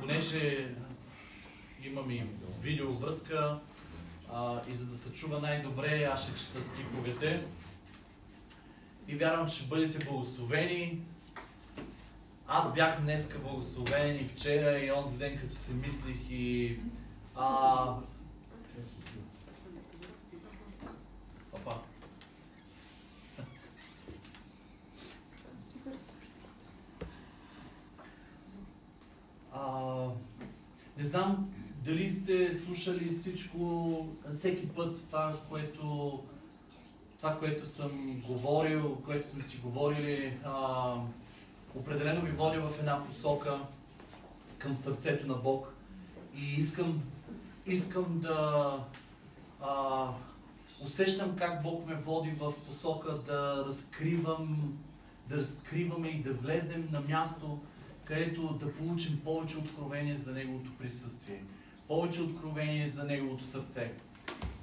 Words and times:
понеже 0.00 0.74
имам 1.84 2.10
и 2.10 2.24
видеовръзка 2.60 3.58
а, 4.32 4.60
и 4.70 4.74
за 4.74 4.86
да 4.86 4.96
се 4.96 5.12
чува 5.12 5.40
най-добре, 5.40 6.08
аз 6.12 6.22
ще 6.22 6.40
чета 6.40 6.62
стиховете. 6.62 7.42
И 9.08 9.16
вярвам, 9.16 9.48
че 9.48 9.66
бъдете 9.66 10.04
благословени. 10.04 11.00
Аз 12.46 12.74
бях 12.74 13.00
днеска 13.00 13.38
благословен 13.38 14.16
и 14.16 14.28
вчера 14.28 14.78
и 14.78 14.92
онзи 14.92 15.18
ден, 15.18 15.38
като 15.38 15.54
се 15.54 15.72
мислих 15.72 16.30
и... 16.30 16.78
А... 17.36 17.94
А, 29.60 30.06
не 30.96 31.02
знам 31.02 31.50
дали 31.84 32.10
сте 32.10 32.54
слушали 32.54 33.10
всичко, 33.10 34.06
всеки 34.32 34.68
път 34.68 35.06
това, 35.06 35.36
което, 35.48 36.18
това, 37.16 37.38
което 37.38 37.66
съм 37.66 38.22
говорил, 38.26 38.98
което 39.04 39.28
сме 39.28 39.42
си 39.42 39.58
говорили, 39.62 40.38
а, 40.44 40.94
определено 41.74 42.22
ви 42.22 42.30
водя 42.30 42.60
в 42.60 42.78
една 42.78 43.04
посока 43.04 43.60
към 44.58 44.76
сърцето 44.76 45.26
на 45.26 45.34
Бог. 45.34 45.74
И 46.36 46.54
искам, 46.54 47.02
искам 47.66 48.20
да 48.20 48.78
а, 49.62 50.06
усещам 50.82 51.36
как 51.36 51.62
Бог 51.62 51.86
ме 51.86 51.94
води 51.94 52.30
в 52.30 52.52
посока 52.68 53.12
да 53.12 53.64
разкривам, 53.66 54.78
да 55.28 55.36
разкриваме 55.36 56.08
и 56.08 56.22
да 56.22 56.32
влезнем 56.32 56.88
на 56.92 57.00
място, 57.00 57.58
където 58.10 58.54
да 58.54 58.72
получим 58.72 59.20
повече 59.24 59.58
откровение 59.58 60.16
за 60.16 60.32
Неговото 60.32 60.70
присъствие, 60.78 61.42
повече 61.88 62.22
откровение 62.22 62.88
за 62.88 63.04
Неговото 63.04 63.44
сърце. 63.44 63.92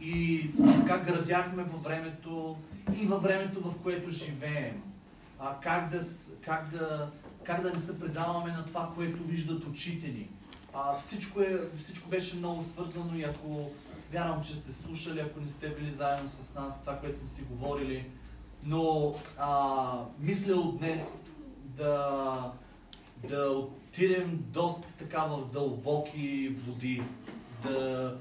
И 0.02 0.46
така 0.76 0.98
градяхме 0.98 1.64
във 1.64 1.84
времето 1.84 2.58
и 3.02 3.06
във 3.06 3.24
времето, 3.24 3.70
в 3.70 3.80
което 3.84 4.10
живеем. 4.10 4.84
А, 5.40 5.60
как, 5.60 5.90
да, 5.90 6.00
как, 6.42 6.70
да, 6.70 7.12
как 7.44 7.62
да 7.62 7.70
не 7.74 7.80
се 7.80 8.00
предаваме 8.00 8.52
на 8.52 8.66
това, 8.66 8.92
което 8.96 9.24
виждат 9.24 9.66
очите 9.66 10.08
ни. 10.08 10.30
А, 10.74 10.98
всичко, 10.98 11.42
е, 11.42 11.60
всичко 11.78 12.10
беше 12.10 12.36
много 12.36 12.64
свързано 12.64 13.18
и 13.18 13.24
ако 13.24 13.72
вярвам, 14.12 14.44
че 14.44 14.54
сте 14.54 14.72
слушали, 14.72 15.20
ако 15.20 15.40
не 15.40 15.48
сте 15.48 15.70
били 15.70 15.92
заедно 15.92 16.30
с 16.30 16.54
нас, 16.54 16.82
това, 16.82 17.00
което 17.00 17.20
сме 17.20 17.30
си 17.30 17.42
говорили, 17.50 18.10
но 18.64 19.14
а, 19.38 20.04
мисля 20.20 20.56
от 20.56 20.78
днес 20.78 21.24
да, 21.66 22.52
да 23.30 23.50
отидем 23.50 24.46
доста 24.54 24.88
така 24.94 25.26
в 25.26 25.46
дълбоки 25.54 26.50
води, 26.50 27.04
да, 27.64 28.18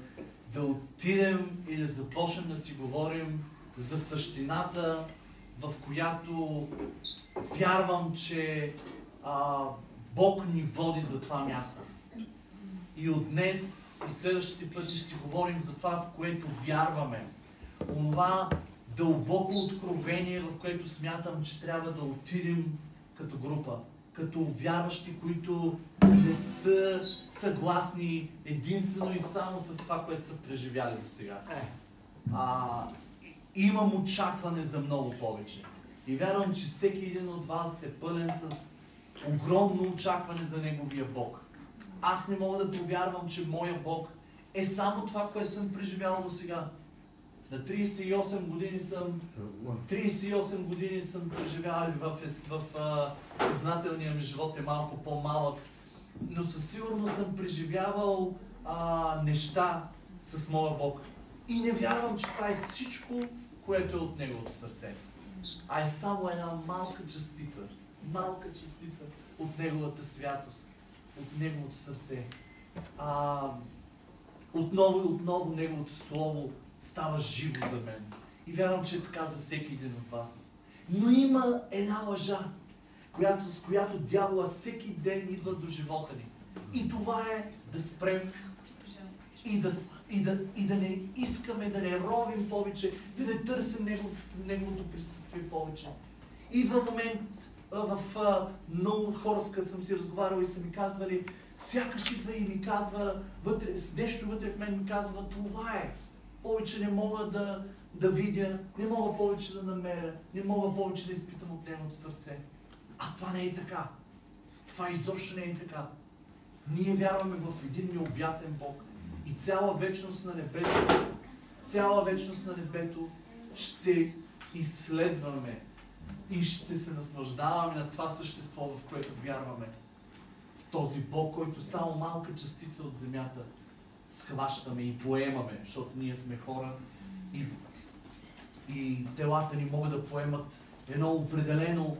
да 0.53 0.61
отидем 0.61 1.63
и 1.69 1.77
да 1.77 1.85
започнем 1.85 2.47
да 2.47 2.55
си 2.55 2.73
говорим 2.73 3.45
за 3.77 3.97
същината, 3.97 5.05
в 5.61 5.73
която 5.85 6.67
вярвам, 7.59 8.13
че 8.15 8.73
а, 9.23 9.63
Бог 10.15 10.53
ни 10.53 10.61
води 10.61 10.99
за 10.99 11.21
това 11.21 11.45
място. 11.45 11.79
И 12.97 13.09
от 13.09 13.29
днес 13.29 13.83
и 14.09 14.13
следващите 14.13 14.69
пъти 14.69 14.87
ще 14.87 14.97
си 14.97 15.15
говорим 15.23 15.59
за 15.59 15.75
това, 15.75 15.89
в 15.89 16.15
което 16.15 16.47
вярваме. 16.47 17.27
Онова 17.95 18.49
дълбоко 18.95 19.53
откровение, 19.53 20.39
в 20.39 20.57
което 20.57 20.89
смятам, 20.89 21.43
че 21.43 21.61
трябва 21.61 21.91
да 21.91 22.01
отидем 22.01 22.77
като 23.17 23.37
група 23.37 23.77
като 24.17 24.45
вярващи, 24.45 25.19
които 25.19 25.79
не 26.25 26.33
са 26.33 27.01
съгласни 27.29 28.31
единствено 28.45 29.13
и 29.15 29.19
само 29.19 29.59
с 29.59 29.77
това, 29.77 30.05
което 30.05 30.25
са 30.25 30.37
преживяли 30.37 30.95
до 31.03 31.09
сега. 31.09 31.41
Е. 31.51 31.61
А, 32.33 32.83
имам 33.55 33.95
очакване 33.95 34.61
за 34.61 34.79
много 34.79 35.11
повече. 35.19 35.63
И 36.07 36.15
вярвам, 36.15 36.53
че 36.53 36.63
всеки 36.63 37.05
един 37.05 37.29
от 37.29 37.47
вас 37.47 37.83
е 37.83 37.93
пълен 37.93 38.29
с 38.29 38.71
огромно 39.27 39.83
очакване 39.83 40.43
за 40.43 40.61
Неговия 40.61 41.05
Бог. 41.05 41.45
Аз 42.01 42.27
не 42.27 42.37
мога 42.37 42.65
да 42.65 42.77
повярвам, 42.79 43.27
че 43.27 43.47
моя 43.47 43.79
Бог 43.83 44.09
е 44.53 44.63
само 44.63 45.05
това, 45.05 45.29
което 45.33 45.51
съм 45.51 45.73
преживял 45.73 46.23
до 46.23 46.29
сега. 46.29 46.69
На 47.51 47.57
38 47.59 48.39
години 48.39 48.79
съм, 48.79 49.21
38 49.89 50.57
години 50.57 51.01
съм 51.01 51.29
преживял 51.29 51.93
в, 51.99 52.17
в, 52.49 52.61
в 52.73 53.11
съзнателния 53.47 54.13
ми 54.13 54.21
живот 54.21 54.57
е 54.57 54.61
малко 54.61 55.03
по-малък, 55.03 55.59
но 56.29 56.43
със 56.43 56.69
сигурност 56.69 57.15
съм 57.15 57.35
преживявал 57.35 58.35
а, 58.65 59.21
неща 59.23 59.89
с 60.23 60.49
моя 60.49 60.77
Бог. 60.77 61.01
И 61.47 61.59
не 61.59 61.71
вярвам, 61.71 62.17
че 62.17 62.25
това 62.25 62.49
е 62.49 62.55
всичко, 62.55 63.21
което 63.65 63.97
е 63.97 63.99
от 63.99 64.17
Неговото 64.19 64.53
сърце. 64.53 64.95
А 65.67 65.81
е 65.81 65.85
само 65.85 66.29
една 66.29 66.59
малка 66.67 67.05
частица, 67.05 67.59
малка 68.11 68.47
частица 68.51 69.03
от 69.39 69.59
Неговата 69.59 70.03
святост, 70.03 70.69
от 71.21 71.39
Неговото 71.39 71.75
сърце. 71.75 72.25
А, 72.97 73.41
отново 74.53 74.99
и 74.99 75.13
отново 75.13 75.55
Неговото 75.55 75.93
Слово 75.93 76.51
става 76.79 77.17
живо 77.17 77.67
за 77.69 77.75
мен. 77.75 78.05
И 78.47 78.53
вярвам, 78.53 78.85
че 78.85 78.95
е 78.95 79.01
така 79.01 79.25
за 79.25 79.37
всеки 79.37 79.73
един 79.73 79.93
от 79.93 80.11
вас. 80.11 80.39
Но 80.89 81.09
има 81.09 81.61
една 81.71 82.03
лъжа, 82.07 82.39
която, 83.11 83.43
с 83.43 83.61
която 83.61 83.99
дявола 83.99 84.45
всеки 84.45 84.89
ден 84.89 85.27
идва 85.29 85.55
до 85.55 85.67
живота 85.67 86.13
ни. 86.13 86.25
И 86.73 86.89
това 86.89 87.21
е 87.21 87.51
да 87.71 87.79
спрем 87.79 88.31
и 89.45 89.59
да, 89.59 89.71
и 90.09 90.21
да, 90.21 90.39
и 90.55 90.65
да 90.65 90.75
не 90.75 90.99
искаме, 91.15 91.69
да 91.69 91.81
не 91.81 91.99
ровим 91.99 92.49
повече, 92.49 92.93
да 93.17 93.25
не 93.25 93.43
търсим 93.43 93.85
него, 93.85 94.11
Неговото 94.45 94.83
присъствие 94.83 95.49
повече. 95.49 95.87
Идва 96.51 96.83
момент 96.83 97.49
в 97.71 97.99
а, 98.19 98.47
много 98.73 99.13
хора, 99.13 99.39
с 99.39 99.69
съм 99.69 99.83
си 99.83 99.95
разговарял 99.95 100.41
и 100.41 100.45
са 100.45 100.59
ми 100.59 100.71
казвали, 100.71 101.25
сякаш 101.55 102.11
идва 102.11 102.35
и 102.35 102.41
ми 102.41 102.61
казва, 102.61 103.21
вътре, 103.43 103.67
нещо 103.97 104.27
вътре 104.27 104.49
в 104.49 104.59
мен 104.59 104.79
ми 104.79 104.85
казва, 104.85 105.29
това 105.29 105.73
е 105.73 105.93
повече 106.47 106.79
не 106.79 106.91
мога 106.91 107.25
да, 107.25 107.65
да 107.93 108.09
видя, 108.09 108.59
не 108.77 108.87
мога 108.87 109.17
повече 109.17 109.53
да 109.53 109.63
намеря, 109.63 110.13
не 110.33 110.43
мога 110.43 110.75
повече 110.75 111.07
да 111.07 111.13
изпитам 111.13 111.51
от 111.51 111.67
Неговото 111.69 111.97
сърце. 111.97 112.39
А 112.99 113.15
това 113.15 113.33
не 113.33 113.45
е 113.45 113.53
така. 113.53 113.89
Това 114.67 114.89
изобщо 114.89 115.39
не 115.39 115.45
е 115.45 115.55
така. 115.55 115.87
Ние 116.71 116.95
вярваме 116.95 117.35
в 117.35 117.63
един 117.65 117.89
необятен 117.93 118.53
Бог. 118.59 118.83
И 119.25 119.33
цяла 119.33 119.73
вечност 119.73 120.25
на 120.25 120.33
небето, 120.33 120.69
цяла 121.63 122.03
вечност 122.03 122.45
на 122.45 122.57
небето 122.57 123.09
ще 123.55 124.15
изследваме 124.55 125.61
и 126.29 126.43
ще 126.43 126.75
се 126.75 126.93
наслаждаваме 126.93 127.79
на 127.79 127.89
това 127.89 128.09
същество, 128.09 128.69
в 128.77 128.83
което 128.83 129.13
вярваме. 129.23 129.67
Този 130.71 131.01
Бог, 131.01 131.35
който 131.35 131.61
само 131.61 131.95
малка 131.95 132.35
частица 132.35 132.83
от 132.83 132.99
земята 132.99 133.41
схващаме 134.09 134.81
и 134.81 134.97
поемаме, 134.97 135.59
защото 135.65 135.91
ние 135.95 136.15
сме 136.15 136.37
хора 136.37 136.73
и, 137.33 137.45
и 138.69 139.05
телата 139.15 139.55
ни 139.55 139.69
могат 139.71 139.91
да 139.91 140.05
поемат 140.05 140.59
едно 140.89 141.11
определено, 141.11 141.97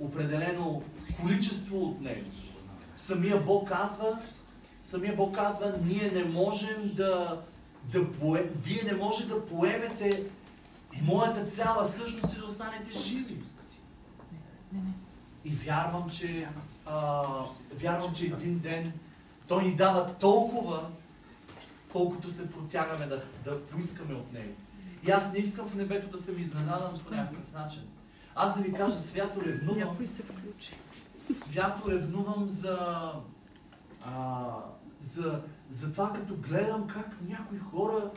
определено 0.00 0.82
количество 1.20 1.78
от 1.78 2.00
него. 2.00 2.30
Самия 2.96 3.40
Бог 3.40 3.68
казва, 3.68 4.18
самия 4.82 5.16
Бог 5.16 5.34
казва, 5.34 5.74
ние 5.84 6.10
не 6.10 6.24
можем 6.24 6.90
да, 6.94 7.42
да 7.84 8.12
пое, 8.12 8.50
вие 8.62 8.82
не 8.82 8.92
може 8.92 9.28
да 9.28 9.46
поемете 9.46 10.24
моята 11.02 11.44
цяла 11.44 11.84
същност 11.84 12.34
и 12.34 12.38
да 12.38 12.44
останете 12.44 12.98
живи. 12.98 13.36
И 15.44 15.50
вярвам, 15.50 16.10
че, 16.10 16.48
а, 16.86 17.24
вярвам, 17.74 18.14
че 18.14 18.26
един 18.26 18.58
ден 18.58 18.92
той 19.48 19.64
ни 19.64 19.74
дава 19.74 20.14
толкова, 20.14 20.90
колкото 21.92 22.30
се 22.30 22.50
протягаме 22.50 23.06
да, 23.06 23.22
да 23.44 23.66
поискаме 23.66 24.14
от 24.14 24.32
Него. 24.32 24.54
И 25.06 25.10
аз 25.10 25.32
не 25.32 25.38
искам 25.38 25.68
в 25.68 25.74
небето 25.74 26.10
да 26.10 26.18
съм 26.18 26.38
изненадан 26.38 26.94
по 27.08 27.14
някакъв 27.14 27.52
начин. 27.52 27.82
Аз 28.34 28.54
да 28.54 28.60
ви 28.60 28.72
кажа, 28.72 28.96
свято 28.96 29.40
ревнувам. 29.40 29.78
Някой 29.78 30.06
се 30.06 30.22
включи. 30.22 30.76
Свято 31.16 31.90
ревнувам 31.90 32.48
за, 32.48 32.78
а, 34.04 34.46
за, 35.00 35.40
за 35.70 35.92
това, 35.92 36.12
като 36.12 36.36
гледам 36.36 36.86
как 36.86 37.16
някои 37.28 37.58
хора 37.58 38.10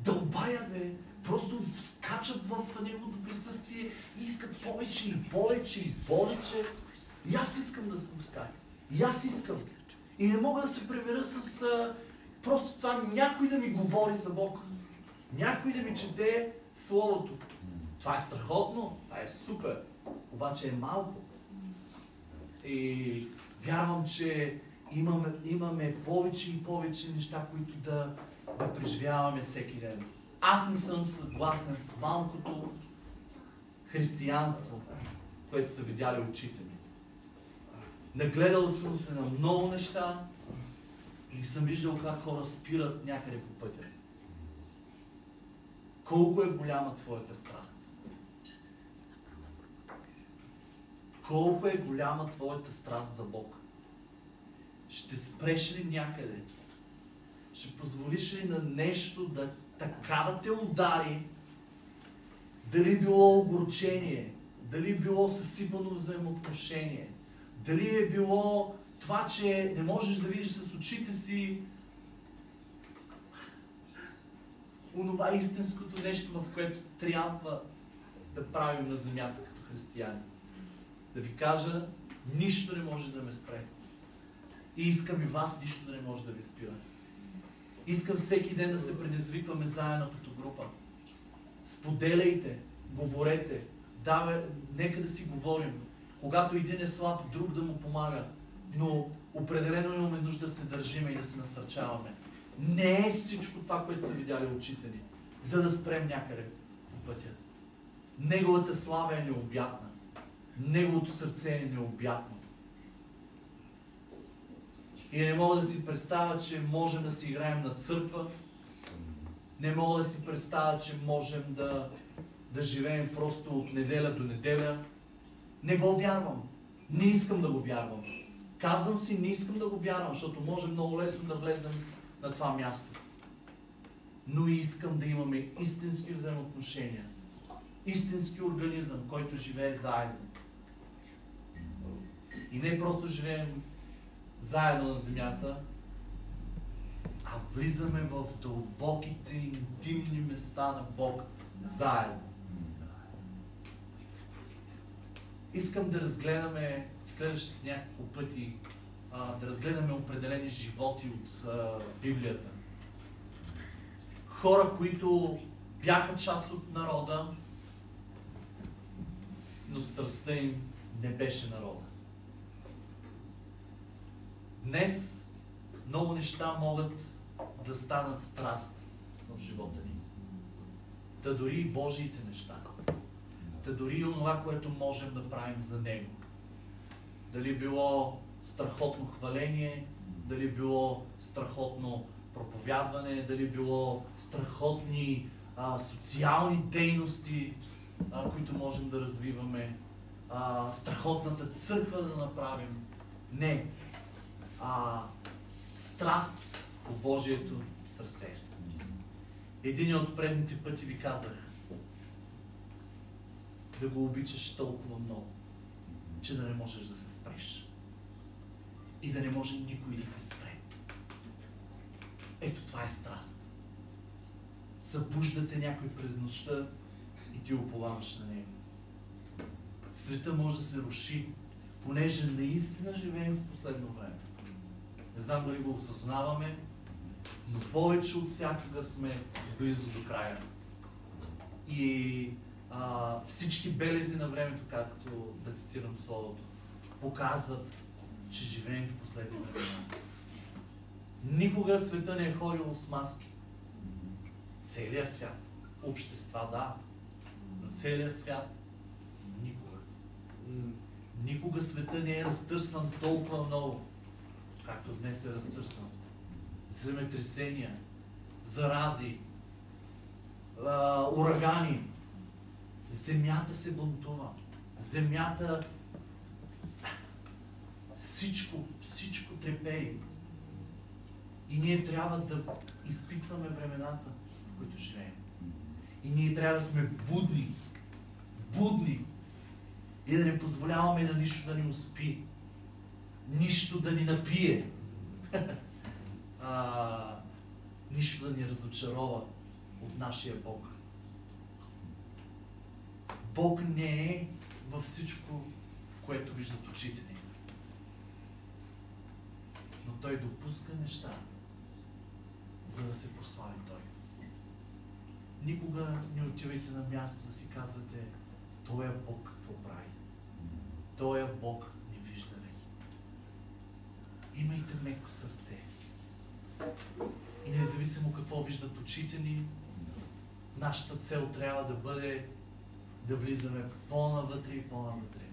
дълбаят, 0.00 0.72
бе, 0.72 0.92
просто 1.24 1.60
скачат 1.88 2.42
в 2.48 2.82
неговото 2.82 3.22
присъствие 3.22 3.90
и 4.18 4.24
искат 4.24 4.62
повече 4.62 5.08
и 5.08 5.22
повече 5.22 5.80
и 5.80 5.94
повече. 6.08 6.62
И 7.30 7.34
аз 7.34 7.58
искам 7.58 7.88
да 7.88 8.00
съм 8.00 8.18
така. 8.18 8.46
И 8.90 9.02
аз 9.02 9.24
искам. 9.24 9.56
И 10.18 10.28
не 10.28 10.36
мога 10.36 10.62
да 10.62 10.68
се 10.68 10.88
превера 10.88 11.24
с 11.24 11.62
а, 11.62 11.94
Просто 12.44 12.78
това 12.78 13.02
някой 13.12 13.48
да 13.48 13.58
ми 13.58 13.68
говори 13.68 14.16
за 14.16 14.30
Бог. 14.30 14.58
Някой 15.38 15.72
да 15.72 15.82
ми 15.82 15.96
чете 15.96 16.52
Словото. 16.74 17.32
Това 18.00 18.16
е 18.16 18.20
страхотно, 18.20 18.96
това 19.08 19.20
е 19.20 19.28
супер. 19.28 19.82
Обаче 20.32 20.68
е 20.68 20.72
малко. 20.72 21.14
И 22.64 23.28
вярвам, 23.62 24.06
че 24.06 24.60
имаме, 24.92 25.28
имаме 25.44 25.96
повече 26.04 26.50
и 26.50 26.62
повече 26.62 27.12
неща, 27.12 27.46
които 27.50 27.72
да, 27.72 28.16
да 28.58 28.72
преживяваме 28.72 29.40
всеки 29.40 29.74
ден. 29.74 30.04
Аз 30.40 30.68
не 30.68 30.76
съм 30.76 31.04
съгласен 31.04 31.76
с 31.76 31.96
малкото 32.00 32.72
християнство, 33.86 34.80
което 35.50 35.72
са 35.72 35.82
видяли 35.82 36.24
очите 36.30 36.60
ми. 36.60 36.76
Нагледал 38.14 38.70
съм 38.70 38.96
се 38.96 39.14
на 39.14 39.22
много 39.22 39.68
неща 39.68 40.26
и 41.40 41.44
съм 41.44 41.64
виждал 41.64 41.98
как 41.98 42.22
хора 42.22 42.44
спират 42.44 43.04
някъде 43.04 43.40
по 43.40 43.52
пътя. 43.52 43.86
Колко 46.04 46.42
е 46.42 46.48
голяма 46.48 46.96
твоята 46.96 47.34
страст? 47.34 47.76
Колко 51.26 51.66
е 51.66 51.76
голяма 51.76 52.30
твоята 52.30 52.72
страст 52.72 53.16
за 53.16 53.22
Бог? 53.22 53.56
Ще 54.88 55.16
спреш 55.16 55.78
ли 55.78 55.84
някъде? 55.84 56.42
Ще 57.52 57.76
позволиш 57.76 58.34
ли 58.34 58.48
на 58.48 58.58
нещо 58.58 59.28
да 59.28 59.54
така 59.78 60.30
да 60.30 60.40
те 60.40 60.50
удари? 60.50 61.26
Дали 62.72 62.98
било 62.98 63.38
огорчение, 63.38 64.34
дали 64.62 64.98
било 64.98 65.28
съсипано 65.28 65.90
взаимоотношение, 65.90 67.10
дали 67.64 67.96
е 67.96 68.08
било 68.08 68.76
това, 69.04 69.26
че 69.26 69.74
не 69.76 69.82
можеш 69.82 70.16
да 70.16 70.28
видиш 70.28 70.48
с 70.48 70.74
очите 70.74 71.12
си 71.12 71.60
онова 74.96 75.34
истинското 75.34 76.02
нещо, 76.02 76.40
в 76.40 76.54
което 76.54 76.80
трябва 76.98 77.60
да 78.34 78.46
правим 78.46 78.88
на 78.88 78.94
земята 78.94 79.44
като 79.44 79.60
християни. 79.70 80.20
Да 81.14 81.20
ви 81.20 81.36
кажа, 81.36 81.86
нищо 82.34 82.76
не 82.76 82.84
може 82.84 83.12
да 83.12 83.22
ме 83.22 83.32
спре. 83.32 83.64
И 84.76 84.88
искам 84.88 85.22
и 85.22 85.26
вас 85.26 85.60
нищо 85.60 85.86
да 85.86 85.92
не 85.92 86.02
може 86.02 86.24
да 86.24 86.32
ви 86.32 86.42
спира. 86.42 86.72
Искам 87.86 88.16
всеки 88.16 88.54
ден 88.54 88.72
да 88.72 88.78
се 88.78 88.98
предизвикваме 88.98 89.66
заедно 89.66 90.10
като 90.10 90.30
група. 90.30 90.62
Споделяйте, 91.64 92.58
говорете, 92.90 93.64
давай, 94.04 94.42
нека 94.76 95.00
да 95.00 95.08
си 95.08 95.24
говорим. 95.24 95.80
Когато 96.20 96.56
един 96.56 96.80
е 96.80 96.86
слаб, 96.86 97.20
друг 97.32 97.52
да 97.52 97.62
му 97.62 97.80
помага. 97.80 98.24
Но 98.78 99.10
определено 99.34 99.94
имаме 99.94 100.20
нужда 100.20 100.46
да 100.46 100.52
се 100.52 100.64
държиме 100.64 101.10
и 101.10 101.16
да 101.16 101.22
се 101.22 101.38
насърчаваме. 101.38 102.14
Не 102.58 103.08
е 103.08 103.12
всичко 103.12 103.60
това, 103.60 103.84
което 103.86 104.06
са 104.06 104.12
видяли 104.12 104.46
очите 104.46 104.86
ни, 104.86 105.00
за 105.42 105.62
да 105.62 105.70
спрем 105.70 106.06
някъде 106.06 106.44
по 106.90 106.96
пътя. 107.06 107.28
Неговата 108.18 108.74
слава 108.74 109.18
е 109.18 109.24
необятна. 109.24 109.88
Неговото 110.60 111.12
сърце 111.12 111.50
е 111.50 111.74
необятно. 111.74 112.36
И 115.12 115.22
не 115.22 115.34
мога 115.34 115.56
да 115.56 115.62
си 115.62 115.86
представя, 115.86 116.38
че 116.38 116.60
можем 116.60 117.02
да 117.02 117.10
си 117.10 117.30
играем 117.30 117.62
на 117.62 117.74
църква. 117.74 118.26
Не 119.60 119.74
мога 119.74 119.98
да 120.02 120.08
си 120.08 120.24
представя, 120.26 120.78
че 120.78 120.92
можем 121.06 121.42
да, 121.48 121.90
да 122.50 122.62
живеем 122.62 123.10
просто 123.14 123.58
от 123.58 123.72
неделя 123.72 124.10
до 124.10 124.22
неделя. 124.22 124.84
Не 125.62 125.76
го 125.76 125.96
вярвам. 125.96 126.42
Не 126.90 127.04
искам 127.04 127.42
да 127.42 127.50
го 127.50 127.60
вярвам. 127.60 128.02
Казвам 128.64 128.98
си, 128.98 129.18
не 129.18 129.28
искам 129.28 129.58
да 129.58 129.68
го 129.68 129.76
вярвам, 129.76 130.12
защото 130.12 130.40
може 130.40 130.68
много 130.68 131.00
лесно 131.00 131.28
да 131.28 131.34
влезнем 131.34 131.72
на 132.22 132.32
това 132.32 132.52
място. 132.52 133.00
Но 134.26 134.46
искам 134.46 134.98
да 134.98 135.06
имаме 135.06 135.48
истински 135.60 136.12
взаимоотношения. 136.14 137.06
Истински 137.86 138.42
организъм, 138.42 139.08
който 139.08 139.36
живее 139.36 139.74
заедно. 139.74 140.26
И 142.52 142.58
не 142.58 142.78
просто 142.78 143.06
живеем 143.06 143.62
заедно 144.40 144.88
на 144.88 144.98
земята, 144.98 145.60
а 147.24 147.38
влизаме 147.54 148.00
в 148.00 148.24
дълбоките 148.42 149.34
интимни 149.36 150.20
места 150.20 150.72
на 150.72 150.82
Бог 150.96 151.22
заедно. 151.62 152.33
Искам 155.54 155.90
да 155.90 156.00
разгледаме 156.00 156.88
в 157.06 157.12
следващите 157.12 157.70
няколко 157.70 158.12
пъти, 158.12 158.56
а, 159.12 159.34
да 159.34 159.46
разгледаме 159.46 159.92
определени 159.92 160.48
животи 160.48 161.08
от 161.08 161.48
а, 161.48 161.78
Библията. 162.02 162.48
Хора, 164.26 164.74
които 164.76 165.38
бяха 165.84 166.16
част 166.16 166.52
от 166.52 166.72
народа, 166.72 167.30
но 169.68 169.80
страстта 169.80 170.34
им 170.34 170.62
не 171.02 171.08
беше 171.08 171.50
народа. 171.50 171.86
Днес 174.62 175.26
много 175.88 176.14
неща 176.14 176.56
могат 176.60 177.18
да 177.66 177.74
станат 177.74 178.20
страст 178.20 178.74
в 179.28 179.40
живота 179.40 179.80
ни. 179.80 179.94
Та 181.22 181.34
дори 181.34 181.60
и 181.60 181.64
Божиите 181.64 182.18
неща. 182.28 182.54
Та 183.64 183.72
дори 183.72 183.96
и 183.96 184.04
онова, 184.04 184.42
което 184.44 184.68
можем 184.68 185.14
да 185.14 185.30
правим 185.30 185.62
за 185.62 185.80
Него. 185.80 186.10
Дали 187.32 187.58
било 187.58 188.20
страхотно 188.42 189.06
хваление, 189.06 189.86
дали 190.06 190.48
било 190.48 191.06
страхотно 191.18 192.06
проповядване, 192.34 193.22
дали 193.22 193.48
било 193.48 194.04
страхотни 194.16 195.30
а, 195.56 195.78
социални 195.78 196.56
дейности, 196.56 197.54
а, 198.12 198.30
които 198.30 198.54
можем 198.54 198.90
да 198.90 199.00
развиваме, 199.00 199.78
а, 200.30 200.72
страхотната 200.72 201.46
църква 201.46 202.02
да 202.02 202.16
направим. 202.16 202.86
Не, 203.32 203.66
а, 204.60 205.02
страст 205.74 206.38
по 206.84 206.92
Божието 206.92 207.54
сърце. 207.86 208.34
Един 209.62 209.96
от 209.96 210.16
предните 210.16 210.62
пъти 210.62 210.86
ви 210.86 210.98
казах 210.98 211.43
да 213.80 213.88
го 213.88 214.04
обичаш 214.04 214.56
толкова 214.56 214.98
много, 214.98 215.26
че 216.22 216.36
да 216.36 216.42
не 216.42 216.54
можеш 216.54 216.86
да 216.86 216.96
се 216.96 217.14
спреш. 217.14 217.68
И 219.02 219.12
да 219.12 219.20
не 219.20 219.30
може 219.30 219.56
никой 219.56 219.96
да 219.96 220.02
те 220.02 220.20
спре. 220.20 220.58
Ето 222.40 222.62
това 222.66 222.84
е 222.84 222.88
страст. 222.88 223.38
Събуждате 224.80 225.58
някой 225.58 225.88
през 225.88 226.16
нощта 226.16 226.68
и 227.34 227.42
ти 227.42 227.54
оповаваш 227.54 228.18
на 228.18 228.26
него. 228.26 228.48
Света 229.92 230.32
може 230.32 230.56
да 230.56 230.62
се 230.62 230.82
руши, 230.82 231.28
понеже 231.82 232.26
наистина 232.26 232.94
живеем 232.94 233.34
в 233.34 233.50
последно 233.50 233.86
време. 233.88 234.18
Не 235.14 235.20
знам 235.20 235.46
дали 235.46 235.58
го 235.58 235.74
осъзнаваме, 235.74 236.58
но 237.52 237.60
повече 237.60 238.18
от 238.18 238.30
всякога 238.30 238.84
сме 238.84 239.22
близо 239.58 239.82
до 239.82 240.04
края. 240.08 240.38
И 241.68 242.30
а, 242.76 243.20
всички 243.26 243.70
белези 243.70 244.16
на 244.16 244.28
времето, 244.28 244.64
както 244.70 245.10
да 245.44 245.52
цитирам 245.52 245.98
Словото, 245.98 246.42
показват, 247.00 247.66
че 248.30 248.44
живеем 248.44 248.88
в 248.88 248.96
последни 248.96 249.38
времена. 249.38 249.84
Никога 251.24 251.80
света 251.80 252.16
не 252.16 252.28
е 252.28 252.34
ходил 252.34 252.74
с 252.74 252.88
маски. 252.88 253.26
Целият 254.64 255.12
свят. 255.12 255.38
Общества, 255.82 256.48
да. 256.52 256.74
Но 257.62 257.72
целият 257.72 258.16
свят 258.16 258.54
никога. 259.42 259.78
Никога 261.24 261.60
света 261.60 261.98
не 261.98 262.18
е 262.18 262.24
разтърсван 262.24 262.90
толкова 263.00 263.46
много 263.46 263.80
както 264.66 264.92
днес 264.92 265.24
е 265.24 265.32
разтърсван. 265.32 265.88
Земетресения, 266.70 267.76
зарази, 268.42 269.18
урагани. 271.16 271.93
Земята 272.94 273.54
се 273.54 273.72
бунтува. 273.72 274.30
Земята 274.78 275.60
всичко, 277.94 278.64
всичко 278.80 279.34
трепери. 279.34 279.96
И 281.50 281.58
ние 281.58 281.82
трябва 281.82 282.18
да 282.18 282.42
изпитваме 282.86 283.48
времената, 283.48 284.10
в 284.46 284.58
които 284.58 284.78
живеем. 284.78 285.12
И 286.04 286.08
ние 286.08 286.34
трябва 286.34 286.54
да 286.54 286.64
сме 286.64 286.82
будни. 286.82 287.48
Будни. 288.56 289.04
И 290.06 290.16
да 290.16 290.24
не 290.24 290.38
позволяваме 290.38 291.04
на 291.04 291.18
нищо 291.18 291.48
да 291.48 291.54
ни 291.54 291.70
успи 291.70 292.24
нищо 293.28 293.80
да 293.80 293.92
ни 293.92 294.04
напие, 294.04 294.70
а, 296.42 297.16
нищо 297.90 298.28
да 298.28 298.36
ни 298.36 298.48
разочарова 298.48 299.22
от 299.82 299.98
нашия 299.98 300.36
Бог. 300.36 300.66
Бог 303.34 303.60
не 303.68 304.04
е 304.04 304.28
във 304.70 304.84
всичко, 304.84 305.44
което 306.06 306.34
виждат 306.34 306.68
очите 306.68 307.02
ни. 307.02 307.16
Но 309.86 309.92
Той 309.92 310.20
допуска 310.20 310.72
неща, 310.80 311.10
за 312.68 312.86
да 312.86 312.94
се 312.94 313.14
прослави 313.14 313.54
Той. 313.66 313.80
Никога 315.44 316.00
не 316.16 316.22
отивайте 316.22 316.70
на 316.70 316.88
място 316.88 317.26
да 317.26 317.32
си 317.32 317.48
казвате, 317.54 318.04
Той 318.64 318.86
е 318.86 318.92
Бог 319.06 319.24
какво 319.24 319.62
прави. 319.62 319.88
Той 320.96 321.22
е 321.22 321.32
Бог 321.40 321.74
имайте 324.34 324.64
имайте 324.74 324.74
меко 324.82 325.10
сърце. 325.10 325.58
И 327.46 327.50
независимо 327.50 328.12
какво 328.12 328.42
виждат 328.42 328.78
очите 328.78 329.18
ни, 329.18 329.46
нашата 330.58 330.96
цел 330.96 331.28
трябва 331.28 331.64
да 331.64 331.74
бъде 331.74 332.28
да 333.04 333.16
влизаме 333.16 333.64
по-навътре 333.88 334.54
и 334.54 334.68
по-навътре. 334.68 335.24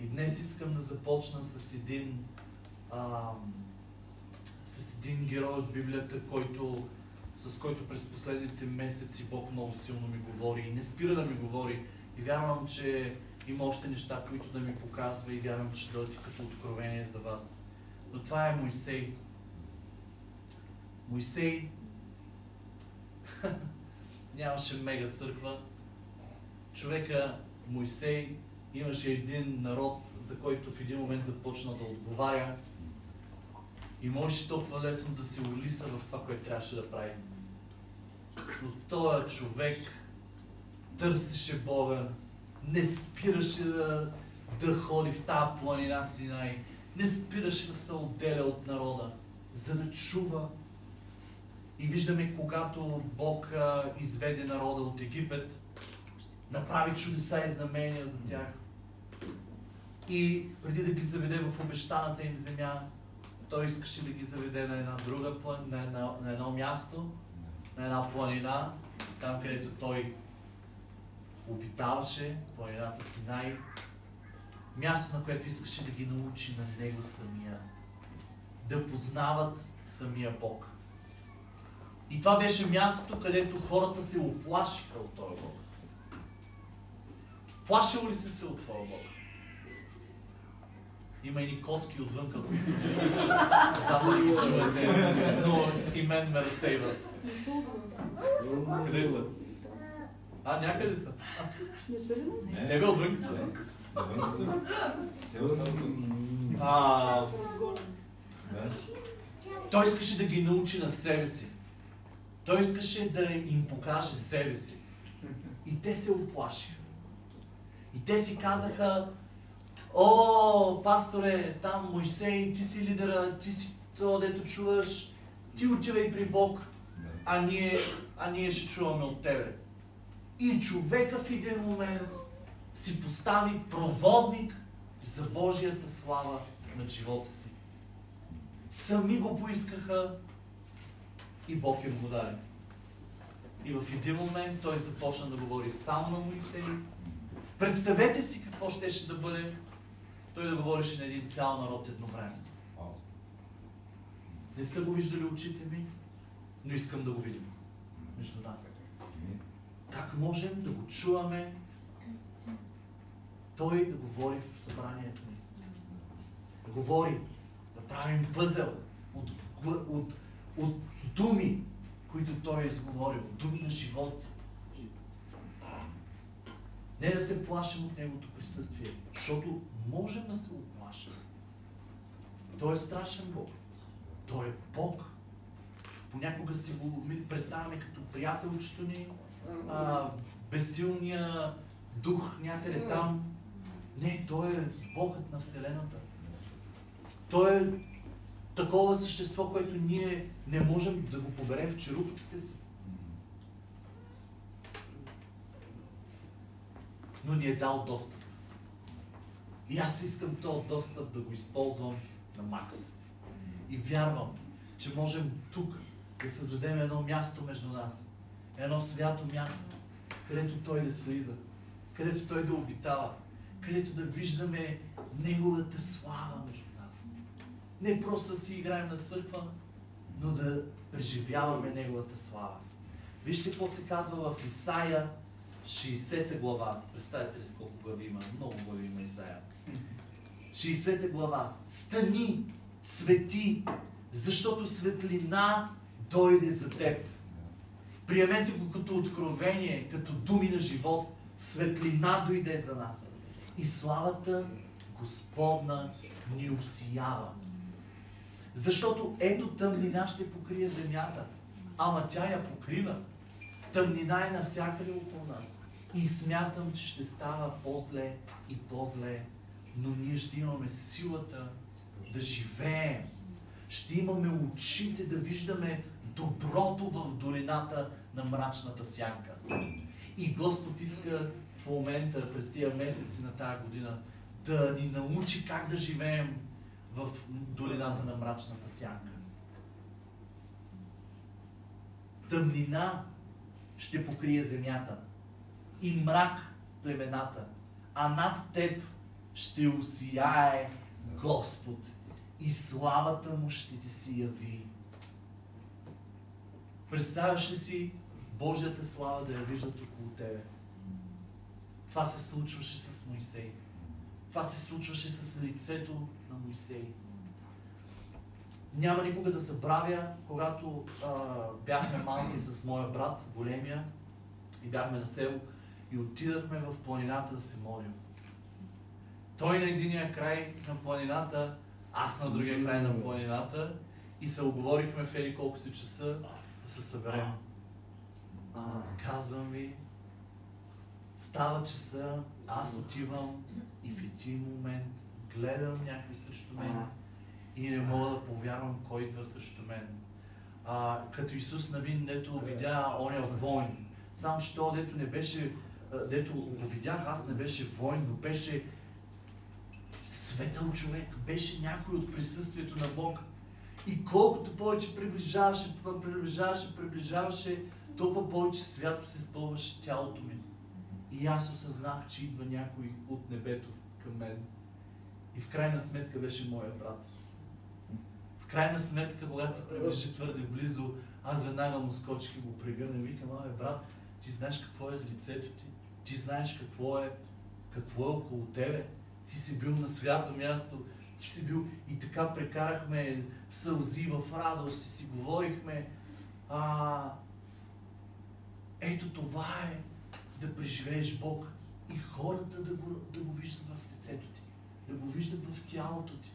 И 0.00 0.04
днес 0.06 0.40
искам 0.40 0.74
да 0.74 0.80
започна 0.80 1.44
с 1.44 1.74
един, 1.74 2.24
а, 2.90 3.30
с 4.64 4.98
един 4.98 5.26
герой 5.26 5.58
от 5.58 5.72
Библията, 5.72 6.20
който, 6.20 6.88
с 7.36 7.58
който 7.58 7.88
през 7.88 8.04
последните 8.04 8.64
месеци 8.64 9.24
Бог 9.24 9.52
много 9.52 9.74
силно 9.74 10.08
ми 10.08 10.18
говори 10.18 10.60
и 10.60 10.74
не 10.74 10.82
спира 10.82 11.14
да 11.14 11.22
ми 11.22 11.34
говори. 11.34 11.86
И 12.18 12.22
вярвам, 12.22 12.66
че 12.66 13.16
има 13.48 13.64
още 13.64 13.88
неща, 13.88 14.24
които 14.28 14.52
да 14.52 14.58
ми 14.58 14.76
показва 14.76 15.34
и 15.34 15.40
вярвам, 15.40 15.72
че 15.72 15.80
ще 15.80 15.92
дойдат 15.92 16.22
като 16.22 16.42
откровение 16.42 17.04
за 17.04 17.18
вас. 17.18 17.58
Но 18.12 18.22
това 18.22 18.48
е 18.48 18.56
Моисей. 18.56 19.12
Моисей 21.08 21.68
нямаше 24.36 24.82
мега 24.82 25.10
църква. 25.10 25.60
Човека 26.80 27.38
Моисей 27.68 28.36
имаше 28.74 29.12
един 29.12 29.62
народ, 29.62 30.02
за 30.20 30.38
който 30.38 30.70
в 30.70 30.80
един 30.80 30.98
момент 30.98 31.26
започна 31.26 31.74
да 31.74 31.84
отговаря 31.84 32.56
и 34.02 34.08
можеше 34.08 34.48
толкова 34.48 34.82
лесно 34.82 35.14
да 35.14 35.24
се 35.24 35.40
улиса 35.40 35.86
в 35.86 36.04
това, 36.06 36.24
което 36.24 36.44
трябваше 36.44 36.76
да 36.76 36.90
прави. 36.90 37.10
Но 38.62 38.70
този 38.88 39.36
човек 39.36 39.78
търсеше 40.98 41.58
Бога, 41.58 42.08
не 42.68 42.82
спираше 42.82 43.64
да, 43.64 44.12
да 44.60 44.74
ходи 44.74 45.10
в 45.10 45.24
тази 45.24 45.60
планина 45.60 46.04
Синай, 46.04 46.64
не 46.96 47.06
спираше 47.06 47.66
да 47.66 47.74
се 47.74 47.92
отделя 47.92 48.44
от 48.44 48.66
народа, 48.66 49.12
за 49.54 49.74
да 49.74 49.90
чува. 49.90 50.48
И 51.78 51.86
виждаме, 51.86 52.34
когато 52.36 53.02
Бог 53.16 53.52
изведе 54.00 54.44
народа 54.44 54.82
от 54.82 55.00
Египет, 55.00 55.60
направи 56.50 56.96
чудеса 56.96 57.44
и 57.46 57.50
знамения 57.50 58.06
за 58.06 58.18
тях. 58.24 58.46
И 60.08 60.48
преди 60.62 60.82
да 60.82 60.92
ги 60.92 61.02
заведе 61.02 61.38
в 61.38 61.60
обещаната 61.60 62.22
им 62.22 62.36
земя, 62.36 62.80
той 63.50 63.66
искаше 63.66 64.04
да 64.04 64.10
ги 64.10 64.24
заведе 64.24 64.68
на 64.68 64.76
една 64.78 64.96
друга 64.96 65.34
на, 65.66 65.90
на, 65.90 66.14
на 66.22 66.32
едно 66.32 66.50
място, 66.50 67.10
на 67.76 67.84
една 67.84 68.10
планина, 68.10 68.72
там 69.20 69.40
където 69.42 69.68
той 69.68 70.14
обитаваше, 71.48 72.36
планината 72.56 73.04
Синай, 73.04 73.56
място, 74.76 75.16
на 75.16 75.24
което 75.24 75.46
искаше 75.46 75.84
да 75.84 75.90
ги 75.90 76.06
научи 76.06 76.56
на 76.58 76.84
него 76.84 77.02
самия, 77.02 77.58
да 78.68 78.86
познават 78.86 79.72
самия 79.84 80.36
Бог. 80.40 80.68
И 82.10 82.20
това 82.20 82.38
беше 82.38 82.70
мястото, 82.70 83.20
където 83.20 83.60
хората 83.60 84.02
се 84.02 84.20
оплашиха 84.20 84.98
от 84.98 85.14
този 85.14 85.42
Бог. 85.42 85.57
Плашил 87.68 88.10
ли 88.10 88.14
се 88.14 88.28
се 88.28 88.44
от 88.44 88.58
твоя 88.58 88.86
Бог? 88.86 89.00
Има 91.24 91.42
и 91.42 91.62
котки 91.62 92.02
отвън, 92.02 92.32
които 92.32 92.48
само 93.88 94.12
ли 94.12 94.22
ги 94.22 94.36
чувате, 94.36 95.42
но 95.46 95.64
и 95.94 96.02
мен 96.02 96.32
ме 96.32 96.40
разсейват. 96.40 96.96
Къде 98.86 99.04
са? 99.04 99.22
А, 100.44 100.60
някъде 100.60 100.96
са. 100.96 101.12
Не 101.88 101.98
са 101.98 102.16
ли? 102.16 102.22
Не 102.68 102.78
бе, 102.78 102.86
отвън 102.86 103.18
са. 103.20 103.32
Навън 103.94 104.30
са. 104.30 104.54
А, 106.60 107.26
той 109.70 109.86
искаше 109.86 110.18
да 110.18 110.24
ги 110.24 110.42
научи 110.42 110.78
на 110.78 110.88
себе 110.88 111.28
си. 111.28 111.52
Той 112.44 112.60
искаше 112.60 113.12
да 113.12 113.22
им 113.32 113.66
покаже 113.68 114.14
себе 114.14 114.56
си. 114.56 114.76
И 115.66 115.80
те 115.80 115.94
се 115.94 116.12
оплашиха. 116.12 116.77
И 117.94 118.04
те 118.04 118.22
си 118.22 118.38
казаха, 118.38 119.08
о, 119.94 120.82
пасторе, 120.82 121.58
там 121.62 121.88
Мойсей, 121.92 122.52
ти 122.52 122.64
си 122.64 122.84
лидера, 122.84 123.38
ти 123.38 123.52
си 123.52 123.74
то, 123.98 124.18
дето 124.18 124.44
чуваш, 124.44 125.12
ти 125.56 125.66
отивай 125.66 126.12
при 126.12 126.24
Бог, 126.24 126.60
а 127.24 127.40
ние, 127.40 127.78
а 128.18 128.30
ние 128.30 128.50
ще 128.50 128.68
чуваме 128.74 129.04
от 129.04 129.20
тебе. 129.20 129.56
И 130.38 130.60
човека 130.60 131.18
в 131.18 131.30
един 131.30 131.62
момент 131.62 132.12
си 132.74 133.02
постави 133.02 133.60
проводник 133.70 134.54
за 135.02 135.22
Божията 135.22 135.90
слава 135.90 136.40
на 136.76 136.88
живота 136.88 137.30
си. 137.30 137.50
Сами 138.70 139.18
го 139.18 139.40
поискаха 139.40 140.14
и 141.48 141.54
Бог 141.54 141.84
им 141.84 141.98
го 141.98 142.08
даде. 142.08 142.36
И 143.64 143.72
в 143.72 143.94
един 143.94 144.16
момент 144.16 144.60
той 144.60 144.78
започна 144.78 145.26
да 145.26 145.36
говори 145.36 145.72
само 145.72 146.10
на 146.10 146.18
Моисей. 146.18 146.62
Представете 147.58 148.22
си 148.22 148.44
какво 148.44 148.70
щеше 148.70 149.08
да 149.08 149.14
бъде 149.14 149.56
той 150.34 150.50
да 150.50 150.56
говореше 150.56 150.98
на 150.98 151.04
един 151.06 151.26
цял 151.26 151.60
народ 151.60 151.88
едновременно. 151.88 152.36
Не 154.56 154.64
са 154.64 154.82
го 154.84 154.92
виждали 154.92 155.24
очите 155.24 155.64
ми, 155.64 155.84
но 156.64 156.74
искам 156.74 157.04
да 157.04 157.10
го 157.12 157.20
видим 157.20 157.46
между 158.18 158.40
нас. 158.40 158.66
Амин. 159.00 159.40
Как 159.90 160.18
можем 160.18 160.62
да 160.62 160.70
го 160.70 160.86
чуваме 160.86 161.54
той 163.56 163.86
да 163.86 163.96
говори 163.96 164.40
в 164.56 164.60
събранието 164.60 165.22
ни? 165.30 165.36
Да 166.66 166.72
говори, 166.72 167.20
да 167.74 167.80
правим 167.80 168.26
пъзел 168.34 168.74
от, 169.14 169.30
гла- 169.64 169.88
от, 169.88 170.12
от 170.56 170.76
думи, 171.14 171.62
които 172.08 172.34
той 172.34 172.62
е 172.62 172.66
изговорил, 172.66 173.22
думи 173.38 173.60
на 173.62 173.70
живота. 173.70 174.24
Не 177.00 177.10
да 177.10 177.20
се 177.20 177.46
плашим 177.46 177.84
от 177.84 177.98
Неговото 177.98 178.28
присъствие, 178.30 178.90
защото 179.14 179.60
можем 179.88 180.26
да 180.28 180.36
се 180.36 180.50
оплашим. 180.52 181.12
Той 182.58 182.72
е 182.72 182.76
страшен 182.76 183.32
Бог. 183.32 183.48
Той 184.26 184.48
е 184.48 184.52
Бог. 184.74 185.04
Понякога 186.10 186.54
си 186.54 186.72
го 186.72 187.06
представяме 187.28 187.80
като 187.80 188.00
приятелчето 188.00 188.82
ни, 188.82 189.06
а, 189.68 190.10
безсилния 190.50 191.54
дух 191.96 192.38
някъде 192.40 192.88
там. 192.88 193.24
Не, 194.00 194.24
той 194.28 194.48
е 194.48 194.68
Богът 194.94 195.32
на 195.32 195.38
Вселената. 195.38 195.96
Той 197.30 197.56
е 197.56 197.72
такова 198.54 198.98
същество, 198.98 199.52
което 199.52 199.76
ние 199.76 200.30
не 200.46 200.60
можем 200.60 201.06
да 201.10 201.20
го 201.20 201.30
поберем 201.30 201.70
в 201.70 201.76
черупките 201.76 202.38
си. 202.38 202.56
Но 207.24 207.34
ни 207.34 207.46
е 207.46 207.56
дал 207.56 207.84
достъп. 207.86 208.24
И 209.68 209.78
аз 209.78 210.02
искам 210.02 210.36
този 210.36 210.68
достъп 210.68 211.12
да 211.12 211.20
го 211.20 211.32
използвам 211.32 211.96
на 212.36 212.42
макс. 212.42 212.74
И 213.70 213.76
вярвам, 213.76 214.36
че 214.78 214.94
можем 214.94 215.32
тук 215.52 215.74
да 216.22 216.30
създадем 216.30 216.80
едно 216.80 217.02
място 217.02 217.44
между 217.44 217.68
нас. 217.68 218.06
Едно 218.56 218.80
свято 218.80 219.34
място, 219.34 219.76
където 220.28 220.58
Той 220.58 220.80
да 220.80 220.92
слиза, 220.92 221.32
където 221.94 222.26
Той 222.26 222.44
да 222.44 222.54
обитава, 222.54 223.14
където 223.60 223.92
да 223.92 224.02
виждаме 224.02 224.80
Неговата 225.18 225.82
слава 225.82 226.42
между 226.46 226.68
нас. 226.80 227.08
Не 227.80 228.00
просто 228.00 228.28
да 228.28 228.36
си 228.36 228.54
играем 228.54 228.88
на 228.88 228.96
църква, 228.96 229.46
но 230.20 230.30
да 230.30 230.62
преживяваме 230.92 231.70
Неговата 231.70 232.16
слава. 232.16 232.56
Вижте 233.24 233.50
какво 233.50 233.66
се 233.66 233.86
казва 233.86 234.32
в 234.32 234.44
Исаия 234.44 235.10
60 235.68 236.40
глава. 236.40 236.82
Представете 236.94 237.38
ли 237.38 237.44
с 237.44 237.52
колко 237.52 237.72
глави 237.84 238.06
има? 238.06 238.20
Много 238.36 238.54
глави 238.66 238.86
има 238.86 239.02
Исаия. 239.02 239.38
60 240.54 241.10
глава. 241.10 241.52
Стани, 241.68 242.44
свети, 242.82 243.64
защото 244.12 244.66
светлина 244.66 245.70
дойде 246.10 246.50
за 246.50 246.70
теб. 246.70 247.06
Приемете 248.06 248.52
го 248.52 248.70
като 248.70 248.96
откровение, 248.96 249.88
като 249.90 250.12
думи 250.12 250.48
на 250.48 250.58
живот. 250.58 251.06
Светлина 251.38 252.24
дойде 252.28 252.58
за 252.58 252.76
нас. 252.76 253.12
И 253.58 253.64
славата 253.64 254.46
Господна 254.98 255.92
ни 256.36 256.50
усиява. 256.50 257.28
Защото 258.54 259.16
ето 259.20 259.48
тъмнина 259.48 260.06
ще 260.06 260.30
покрие 260.30 260.66
земята. 260.66 261.26
Ама 261.78 262.08
тя 262.08 262.30
я 262.30 262.44
покрива. 262.44 262.96
Тъмнина 263.78 264.26
е 264.26 264.30
навсякъде 264.30 264.92
около 264.92 265.24
нас. 265.24 265.62
И 265.94 266.06
смятам, 266.06 266.72
че 266.72 266.86
ще 266.86 267.04
става 267.04 267.62
по-зле 267.62 268.16
и 268.48 268.58
по-зле. 268.58 269.24
Но 269.76 269.88
ние 269.88 270.16
ще 270.16 270.40
имаме 270.40 270.68
силата 270.68 271.48
да 272.12 272.20
живеем. 272.20 273.02
Ще 273.68 273.98
имаме 273.98 274.28
очите 274.28 275.06
да 275.06 275.16
виждаме 275.16 275.84
доброто 276.04 276.90
в 276.90 277.14
долината 277.14 277.90
на 278.14 278.24
мрачната 278.24 278.84
сянка. 278.84 279.34
И 280.16 280.34
Господ 280.34 280.80
иска 280.80 281.30
в 281.56 281.66
момента, 281.66 282.32
през 282.32 282.52
тия 282.52 282.74
месеци 282.74 283.22
на 283.22 283.32
тази 283.32 283.64
година, 283.64 283.98
да 284.44 284.76
ни 284.80 284.88
научи 284.88 285.46
как 285.46 285.70
да 285.70 285.76
живеем 285.76 286.40
в 286.94 287.08
долината 287.30 288.04
на 288.04 288.16
мрачната 288.16 288.68
сянка. 288.68 289.12
Тъмнина 292.28 293.04
ще 293.78 294.06
покрие 294.06 294.42
земята 294.42 294.98
и 295.82 296.04
мрак 296.04 296.40
племената, 296.82 297.48
а 297.94 298.08
над 298.08 298.52
теб 298.52 298.82
ще 299.34 299.68
усияе 299.68 300.70
Господ 301.22 301.92
и 302.40 302.50
славата 302.50 303.36
му 303.36 303.50
ще 303.50 303.80
ти 303.80 303.88
се 303.88 304.12
яви. 304.12 304.66
Представяш 306.90 307.50
ли 307.50 307.56
си 307.56 307.92
Божията 308.38 308.86
слава 308.86 309.24
да 309.24 309.32
я 309.32 309.44
виждат 309.44 309.80
около 309.80 310.08
тебе? 310.08 310.42
Това 311.90 312.04
се 312.04 312.30
случваше 312.30 312.78
с 312.78 313.06
Моисей. 313.06 313.52
Това 314.30 314.44
се 314.44 314.60
случваше 314.60 315.10
с 315.10 315.42
лицето 315.42 316.08
на 316.30 316.38
Моисей. 316.38 316.84
Няма 318.78 319.02
никога 319.02 319.32
да 319.32 319.40
забравя, 319.40 320.08
когато 320.26 320.84
а, 321.04 321.08
бяхме 321.66 322.04
малки 322.04 322.38
с 322.38 322.64
моя 322.64 322.88
брат, 322.88 323.30
големия, 323.34 323.84
и 324.64 324.68
бяхме 324.68 324.98
на 324.98 325.06
село, 325.06 325.40
и 325.92 325.98
отидахме 325.98 326.58
в 326.58 326.78
планината 326.78 327.34
да 327.34 327.40
се 327.42 327.60
молим. 327.60 327.94
Той 329.36 329.58
на 329.58 329.64
единия 329.64 330.12
край 330.12 330.54
на 330.68 330.76
планината, 330.76 331.56
аз 331.92 332.24
на 332.24 332.30
другия 332.30 332.64
край 332.64 332.82
на 332.82 333.00
планината 333.02 333.74
и 334.20 334.26
се 334.26 334.44
оговорихме 334.44 335.06
в 335.06 335.14
ели 335.14 335.36
колко 335.36 335.58
си 335.58 335.72
часа 335.72 336.18
да 336.64 336.70
се 336.70 336.82
съберем. 336.82 337.32
Казвам 339.04 339.50
ви, 339.50 339.76
става 341.16 341.64
часа, 341.64 342.22
аз 342.46 342.76
отивам 342.76 343.44
и 343.84 343.90
в 343.90 344.04
един 344.04 344.38
момент 344.38 344.94
гледам 345.34 345.84
някой 345.84 346.14
срещу 346.14 346.54
мен 346.54 346.86
и 347.58 347.70
не 347.70 347.78
мога 347.78 348.10
да 348.10 348.24
повярвам 348.24 348.80
кой 348.88 349.02
идва 349.02 349.24
срещу 349.24 349.62
мен. 349.62 349.88
А, 350.64 351.02
като 351.12 351.34
Исус 351.34 351.70
Навин, 351.70 352.06
дето 352.06 352.40
видя 352.40 352.96
оня 353.00 353.26
войн. 353.26 353.86
Само, 354.14 354.40
че 354.40 354.54
то, 354.54 354.72
дето 354.74 354.96
не 354.96 355.06
беше, 355.06 355.52
дето 356.10 356.34
го 356.34 356.68
видях, 356.68 357.04
аз 357.06 357.26
не 357.26 357.34
беше 357.34 357.64
войн, 357.64 358.06
но 358.08 358.14
беше 358.14 358.64
светъл 360.10 360.72
човек, 360.72 361.16
беше 361.26 361.62
някой 361.62 361.98
от 361.98 362.12
присъствието 362.12 362.78
на 362.78 362.88
Бог. 362.96 363.18
И 363.86 364.04
колкото 364.04 364.56
повече 364.56 364.96
приближаваше, 364.96 365.74
приближаваше, 366.02 366.76
приближаваше, 366.76 367.62
толкова 367.96 368.30
повече 368.30 368.64
свято 368.64 369.08
се 369.08 369.18
изпълваше 369.18 369.82
тялото 369.82 370.22
ми. 370.22 370.38
И 371.12 371.26
аз 371.26 371.52
осъзнах, 371.52 372.06
че 372.08 372.24
идва 372.24 372.44
някой 372.44 372.92
от 373.08 373.30
небето 373.30 373.68
към 374.02 374.16
мен. 374.16 374.38
И 375.36 375.40
в 375.40 375.48
крайна 375.48 375.80
сметка 375.80 376.18
беше 376.18 376.50
моя 376.50 376.70
брат. 376.70 377.17
Крайна 378.50 378.78
сметка, 378.78 379.28
когато 379.28 379.54
се 379.54 379.68
приближи 379.68 380.14
твърде 380.14 380.42
близо, 380.42 380.94
аз 381.24 381.44
веднага 381.44 381.78
му 381.78 381.92
скочих 381.92 382.36
и 382.36 382.40
го 382.40 382.58
прегърна 382.58 382.98
и 382.98 383.02
викам, 383.02 383.30
абе 383.32 383.48
брат, 383.48 383.86
ти 384.22 384.30
знаеш 384.30 384.58
какво 384.58 384.90
е 384.90 384.98
лицето 385.14 385.48
ти, 385.50 385.64
ти 386.04 386.16
знаеш 386.16 386.58
какво 386.58 386.98
е, 386.98 387.10
какво 387.70 388.04
е 388.04 388.12
около 388.12 388.46
тебе, 388.46 388.86
ти 389.26 389.38
си 389.38 389.58
бил 389.58 389.70
на 389.70 389.88
свято 389.88 390.36
място, 390.36 390.84
ти 391.18 391.28
си 391.28 391.46
бил 391.46 391.66
и 391.88 391.98
така 391.98 392.34
прекарахме 392.34 393.24
в 393.50 393.54
сълзи, 393.54 394.10
в 394.10 394.32
радост 394.32 394.86
и 394.86 394.88
си 394.88 395.04
говорихме. 395.04 395.90
А, 396.48 397.12
ето 398.80 399.10
това 399.10 399.46
е 399.72 399.80
да 400.40 400.54
преживееш 400.54 401.18
Бог 401.18 401.52
и 401.90 401.98
хората 401.98 402.62
да 402.62 402.74
го, 402.74 402.90
да 403.12 403.20
го 403.20 403.32
виждат 403.32 403.66
в 403.66 403.92
лицето 403.92 404.26
ти, 404.26 404.42
да 404.88 404.94
го 404.94 405.06
виждат 405.06 405.54
в 405.54 405.72
тялото 405.72 406.16
ти. 406.16 406.27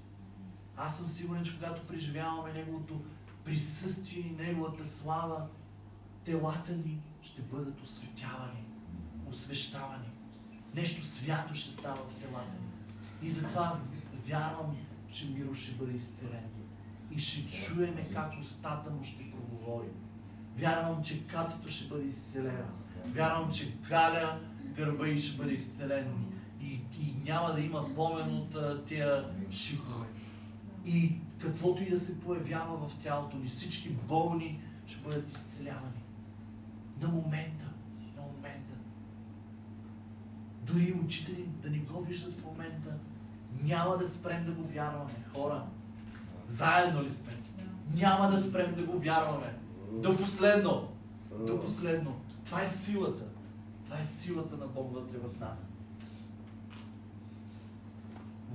Аз 0.77 0.97
съм 0.97 1.07
сигурен, 1.07 1.43
че 1.43 1.55
когато 1.55 1.87
преживяваме 1.87 2.53
Неговото 2.53 3.01
присъствие 3.43 4.21
и 4.21 4.43
Неговата 4.43 4.85
слава, 4.85 5.47
телата 6.25 6.75
ни 6.75 7.01
ще 7.21 7.41
бъдат 7.41 7.81
осветявани, 7.81 8.63
освещавани. 9.29 10.09
Нещо 10.75 11.01
свято 11.01 11.53
ще 11.53 11.71
става 11.71 11.95
в 12.09 12.15
телата 12.21 12.53
ни. 12.61 12.67
И 13.27 13.29
затова 13.29 13.79
вярвам, 14.27 14.77
че 15.13 15.29
Миро 15.29 15.55
ще 15.55 15.75
бъде 15.75 15.97
изцелен. 15.97 16.49
И 17.11 17.19
ще 17.19 17.47
чуеме 17.47 18.09
как 18.13 18.33
устата 18.41 18.89
му 18.89 19.03
ще 19.03 19.31
проговори. 19.31 19.87
Вярвам, 20.57 21.03
че 21.03 21.27
Катито 21.27 21.67
ще 21.67 21.87
бъде 21.87 22.03
изцелена. 22.03 22.73
Вярвам, 23.05 23.51
че 23.51 23.73
Галя 23.89 24.39
гърба 24.75 25.07
и 25.07 25.17
ще 25.17 25.37
бъде 25.37 25.53
изцелен. 25.53 26.25
И, 26.61 26.73
и 27.01 27.15
няма 27.23 27.53
да 27.53 27.61
има 27.61 27.95
помен 27.95 28.37
от 28.37 28.85
тия 28.85 29.25
шихове. 29.51 30.07
И 30.85 31.15
каквото 31.39 31.83
и 31.83 31.89
да 31.89 31.99
се 31.99 32.19
появява 32.19 32.87
в 32.87 32.97
тялото 32.97 33.37
ни, 33.37 33.47
всички 33.47 33.89
болни 33.89 34.61
ще 34.85 35.01
бъдат 35.01 35.31
изцелявани. 35.31 36.03
На 37.01 37.07
момента. 37.07 37.65
На 38.15 38.21
момента. 38.21 38.73
Дори 40.61 40.93
очите 41.05 41.31
ни 41.31 41.45
да 41.61 41.69
ни 41.69 41.79
го 41.79 42.01
виждат 42.01 42.33
в 42.33 42.45
момента, 42.45 42.97
няма 43.63 43.97
да 43.97 44.07
спрем 44.07 44.45
да 44.45 44.51
го 44.51 44.63
вярваме. 44.63 45.13
Хора, 45.35 45.63
заедно 46.45 47.03
ли 47.03 47.11
сме? 47.11 47.31
Няма 47.95 48.31
да 48.31 48.37
спрем 48.37 48.75
да 48.75 48.83
го 48.83 48.99
вярваме. 48.99 49.57
До 49.91 50.17
последно. 50.17 50.87
До 51.47 51.61
последно. 51.61 52.21
Това 52.45 52.61
е 52.61 52.67
силата. 52.67 53.23
Това 53.85 53.99
е 53.99 54.03
силата 54.03 54.57
на 54.57 54.67
Бог 54.67 54.93
вътре 54.93 55.17
в 55.17 55.39
нас. 55.39 55.73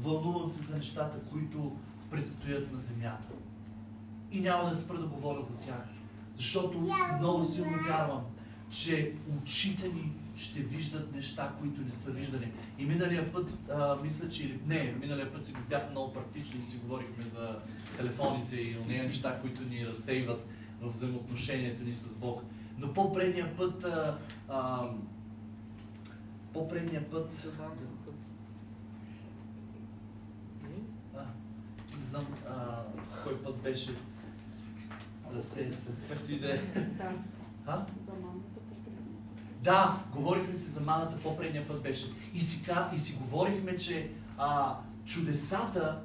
Вълнувам 0.00 0.48
се 0.48 0.62
за 0.62 0.76
нещата, 0.76 1.20
които 1.30 1.76
предстоят 2.10 2.72
на 2.72 2.78
земята. 2.78 3.28
И 4.32 4.40
няма 4.40 4.68
да 4.68 4.74
спра 4.74 4.98
да 4.98 5.06
говоря 5.06 5.42
за 5.42 5.56
тях. 5.66 5.84
Защото 6.36 6.80
много 7.18 7.44
силно 7.44 7.78
вярвам, 7.88 8.24
че 8.70 9.12
очите 9.38 9.88
ни 9.88 10.12
ще 10.36 10.60
виждат 10.60 11.12
неща, 11.14 11.52
които 11.60 11.80
не 11.80 11.92
са 11.92 12.10
виждани. 12.10 12.52
И 12.78 12.86
миналия 12.86 13.32
път, 13.32 13.58
а, 13.72 13.96
мисля, 14.02 14.28
че 14.28 14.58
не, 14.66 14.96
миналия 15.00 15.32
път 15.32 15.46
си 15.46 15.52
го 15.52 15.58
бяхме 15.68 15.90
много 15.90 16.12
практични 16.12 16.60
и 16.60 16.64
си 16.64 16.78
говорихме 16.78 17.24
за 17.24 17.56
телефоните 17.96 18.56
и 18.56 18.76
нея 18.88 19.04
неща, 19.04 19.38
които 19.40 19.62
ни 19.62 19.86
разсейват 19.86 20.46
в 20.80 20.90
взаимоотношението 20.90 21.84
ни 21.84 21.94
с 21.94 22.14
Бог. 22.14 22.42
Но 22.78 22.92
по-предния 22.92 23.56
път, 23.56 23.84
а, 23.84 24.18
а, 24.48 24.82
по-предния 26.52 27.10
път, 27.10 27.48
а, 27.60 27.68
не 31.97 31.97
знам 32.08 32.26
а, 32.48 32.82
кой 33.24 33.42
път 33.42 33.56
беше 33.56 33.94
за 35.30 35.42
се, 35.42 35.72
се, 35.72 35.90
А? 37.66 37.86
За 38.06 38.12
мамата 38.12 38.42
Да, 39.62 40.02
говорихме 40.12 40.54
си 40.54 40.66
за 40.66 40.80
маната, 40.80 41.16
по-предния 41.22 41.68
път 41.68 41.82
беше. 41.82 42.06
И 42.34 42.40
си, 42.40 42.70
и 42.94 42.98
си 42.98 43.18
говорихме, 43.20 43.76
че 43.76 44.10
а, 44.38 44.76
чудесата 45.04 46.00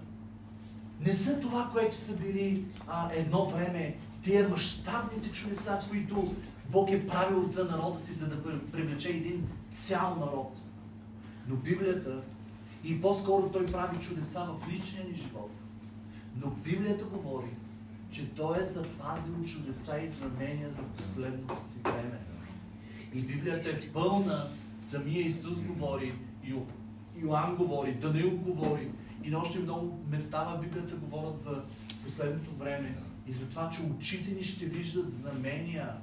не 1.00 1.14
са 1.14 1.42
това, 1.42 1.70
което 1.74 1.98
са 1.98 2.18
били 2.18 2.66
а, 2.88 3.10
едно 3.14 3.46
време, 3.46 3.98
тия 4.22 4.50
мащабните 4.50 5.32
чудеса, 5.32 5.80
които 5.90 6.36
Бог 6.70 6.92
е 6.92 7.08
правил 7.08 7.48
за 7.48 7.66
народа 7.66 8.00
си, 8.00 8.14
за 8.14 8.28
да 8.28 8.62
привлече 8.72 9.10
един 9.10 9.48
цял 9.70 10.16
народ. 10.16 10.58
Но 11.48 11.56
Библията, 11.56 12.22
и 12.84 13.02
по-скоро 13.02 13.50
Той 13.50 13.66
прави 13.66 14.00
чудеса 14.00 14.48
в 14.58 14.68
личния 14.70 15.06
ни 15.06 15.16
живот, 15.16 15.52
но 16.36 16.50
Библията 16.50 17.06
говори, 17.06 17.50
че 18.12 18.36
Той 18.36 18.62
е 18.62 18.66
запазил 18.66 19.44
чудеса 19.46 20.00
и 20.00 20.08
знамения 20.08 20.70
за 20.70 20.84
последното 20.84 21.58
си 21.70 21.80
време. 21.84 22.20
И 23.14 23.22
Библията 23.22 23.70
е 23.70 23.80
пълна, 23.94 24.48
самия 24.82 25.26
Исус 25.26 25.62
говори, 25.62 26.14
Ю, 26.44 26.60
Йоанн 27.22 27.56
говори, 27.56 27.94
Даниил 27.94 28.38
говори, 28.38 28.88
и 29.24 29.30
на 29.30 29.38
още 29.38 29.60
много 29.60 30.00
места 30.10 30.44
в 30.44 30.62
Библията 30.62 30.96
говорят 30.96 31.40
за 31.40 31.64
последното 32.06 32.56
време. 32.56 32.98
И 33.28 33.34
за 33.34 33.50
това, 33.50 33.70
че 33.70 33.82
очите 33.82 34.32
ни 34.32 34.44
ще 34.44 34.66
виждат 34.66 35.12
знамения. 35.12 35.96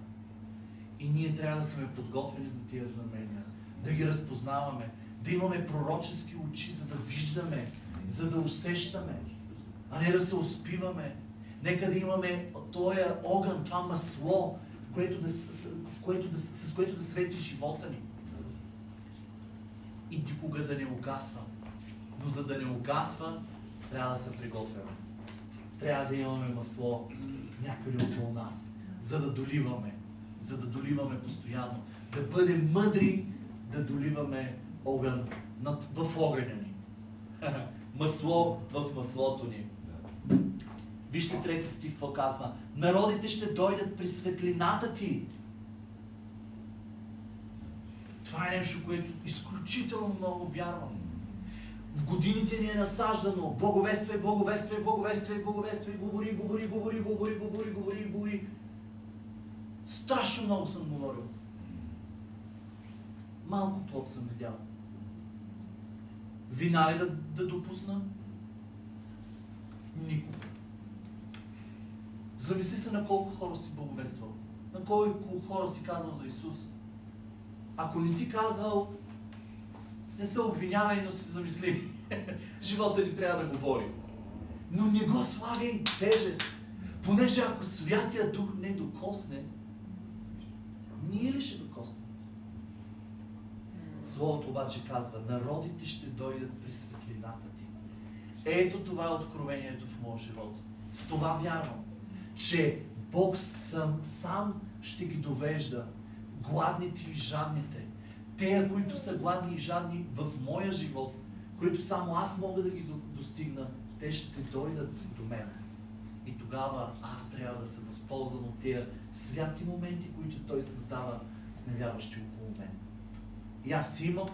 И 1.00 1.08
ние 1.08 1.34
трябва 1.34 1.60
да 1.60 1.66
сме 1.66 1.86
подготвени 1.86 2.48
за 2.48 2.60
тия 2.60 2.86
знамения. 2.86 3.44
Да 3.84 3.92
ги 3.92 4.06
разпознаваме. 4.06 4.90
Да 5.24 5.30
имаме 5.30 5.66
пророчески 5.66 6.36
очи, 6.36 6.70
за 6.70 6.86
да 6.86 6.94
виждаме, 6.94 7.72
за 8.06 8.30
да 8.30 8.38
усещаме, 8.38 9.14
а 9.90 10.00
не 10.00 10.12
да 10.12 10.20
се 10.20 10.36
успиваме. 10.36 11.16
Нека 11.62 11.86
да 11.86 11.98
имаме 11.98 12.52
този 12.72 13.00
огън, 13.24 13.64
това 13.64 13.82
масло, 13.82 14.58
в 14.90 14.94
което 14.94 15.20
да, 15.20 15.28
в 15.90 16.02
което 16.02 16.28
да, 16.28 16.36
с 16.38 16.74
което 16.74 16.94
да 16.94 17.02
свети 17.02 17.36
живота 17.36 17.90
ни. 17.90 18.02
И 20.10 20.16
никога 20.16 20.64
да 20.64 20.78
не 20.78 20.86
угасва. 20.86 21.40
Но 22.22 22.28
за 22.28 22.46
да 22.46 22.58
не 22.58 22.70
угасва, 22.70 23.42
трябва 23.90 24.12
да 24.12 24.18
се 24.18 24.36
приготвяме. 24.36 24.90
Трябва 25.78 26.08
да 26.08 26.16
имаме 26.16 26.48
масло 26.48 27.08
някъде 27.62 28.04
около 28.04 28.32
нас, 28.32 28.72
за 29.00 29.20
да 29.20 29.30
доливаме. 29.30 29.94
За 30.38 30.58
да 30.58 30.66
доливаме 30.66 31.20
постоянно. 31.20 31.82
Да 32.12 32.22
бъдем 32.22 32.70
мъдри, 32.72 33.26
да 33.72 33.84
доливаме 33.84 34.58
огън 34.84 35.28
над, 35.60 35.82
в 35.94 36.18
огъня 36.18 36.54
ни. 36.54 36.74
масло 37.98 38.60
в 38.70 38.94
маслото 38.96 39.46
ни. 39.46 39.69
Вижте 41.12 41.42
трети 41.42 41.68
стих, 41.68 41.90
какво 41.90 42.12
казва. 42.12 42.52
Народите 42.76 43.28
ще 43.28 43.52
дойдат 43.52 43.96
при 43.96 44.08
светлината 44.08 44.92
ти. 44.92 45.26
Това 48.24 48.48
е 48.52 48.56
нещо, 48.56 48.86
което 48.86 49.10
изключително 49.24 50.16
много 50.18 50.46
вярвам. 50.46 51.00
В 51.94 52.04
годините 52.04 52.60
ни 52.60 52.70
е 52.70 52.74
насаждано. 52.74 53.56
Благовествай, 53.58 54.18
благовествай, 54.18 54.80
благовествай, 54.82 55.42
благовествай, 55.42 55.96
говори, 55.96 56.32
говори, 56.32 56.66
говори, 56.66 57.00
говори, 57.00 57.38
говори, 57.38 57.70
говори, 57.70 58.04
говори. 58.04 58.46
Страшно 59.86 60.46
много 60.46 60.66
съм 60.66 60.84
говорил. 60.84 61.24
Малко 63.46 63.86
плод 63.86 64.10
съм 64.10 64.28
видял. 64.32 64.56
Вина 66.50 66.94
ли 66.94 66.98
да, 66.98 67.10
да 67.10 67.46
допусна? 67.46 68.00
Замисли 72.50 72.76
се 72.76 72.92
на 72.92 73.06
колко 73.06 73.36
хора 73.36 73.56
си 73.56 73.74
благовествал. 73.76 74.34
На 74.74 74.84
колко 74.84 75.40
хора 75.48 75.68
си 75.68 75.82
казал 75.82 76.14
за 76.14 76.26
Исус. 76.26 76.72
Ако 77.76 78.00
не 78.00 78.08
си 78.08 78.30
казвал, 78.30 78.90
не 80.18 80.26
се 80.26 80.40
обвинявай, 80.40 81.02
но 81.04 81.10
си 81.10 81.30
замисли. 81.30 81.88
Живота 82.62 83.04
ни 83.06 83.14
трябва 83.14 83.44
да 83.44 83.50
говори. 83.50 83.86
Но 84.70 84.86
не 84.86 85.00
го 85.00 85.24
слагай 85.24 85.84
тежест. 85.98 86.42
Понеже 87.02 87.40
ако 87.40 87.64
Святия 87.64 88.32
Дух 88.32 88.54
не 88.58 88.70
докосне, 88.70 89.44
ние 91.10 91.32
ли 91.32 91.40
ще 91.40 91.58
докоснем? 91.58 92.04
Словото 94.02 94.48
обаче 94.48 94.86
казва, 94.88 95.20
народите 95.28 95.86
ще 95.86 96.06
дойдат 96.06 96.60
при 96.60 96.72
светлината 96.72 97.48
ти. 97.56 97.64
Ето 98.44 98.78
това 98.78 99.04
е 99.04 99.14
откровението 99.14 99.86
в 99.86 100.02
моя 100.02 100.18
живот. 100.18 100.56
В 100.90 101.08
това 101.08 101.32
вярвам, 101.42 101.84
че 102.40 102.82
Бог 103.10 103.36
сам, 103.36 104.00
сам 104.02 104.60
ще 104.82 105.04
ги 105.04 105.16
довежда. 105.16 105.86
Гладните 106.50 107.10
и 107.10 107.14
жадните. 107.14 107.86
Те, 108.36 108.68
които 108.72 108.96
са 108.96 109.18
гладни 109.18 109.54
и 109.54 109.58
жадни 109.58 110.06
в 110.14 110.40
моя 110.40 110.72
живот, 110.72 111.14
които 111.58 111.82
само 111.82 112.16
аз 112.16 112.38
мога 112.38 112.62
да 112.62 112.70
ги 112.70 112.86
достигна, 113.04 113.66
те 113.98 114.12
ще 114.12 114.40
дойдат 114.40 115.16
до 115.16 115.24
мен. 115.24 115.48
И 116.26 116.38
тогава 116.38 116.92
аз 117.02 117.30
трябва 117.30 117.60
да 117.60 117.66
се 117.66 117.80
възползвам 117.80 118.44
от 118.44 118.58
тези 118.58 118.86
святи 119.12 119.64
моменти, 119.64 120.10
които 120.16 120.38
Той 120.38 120.62
създава 120.62 121.20
с 121.54 121.66
невярващи 121.66 122.18
около 122.20 122.50
мен. 122.58 122.78
И 123.64 123.72
аз 123.72 124.00
имам, 124.00 124.28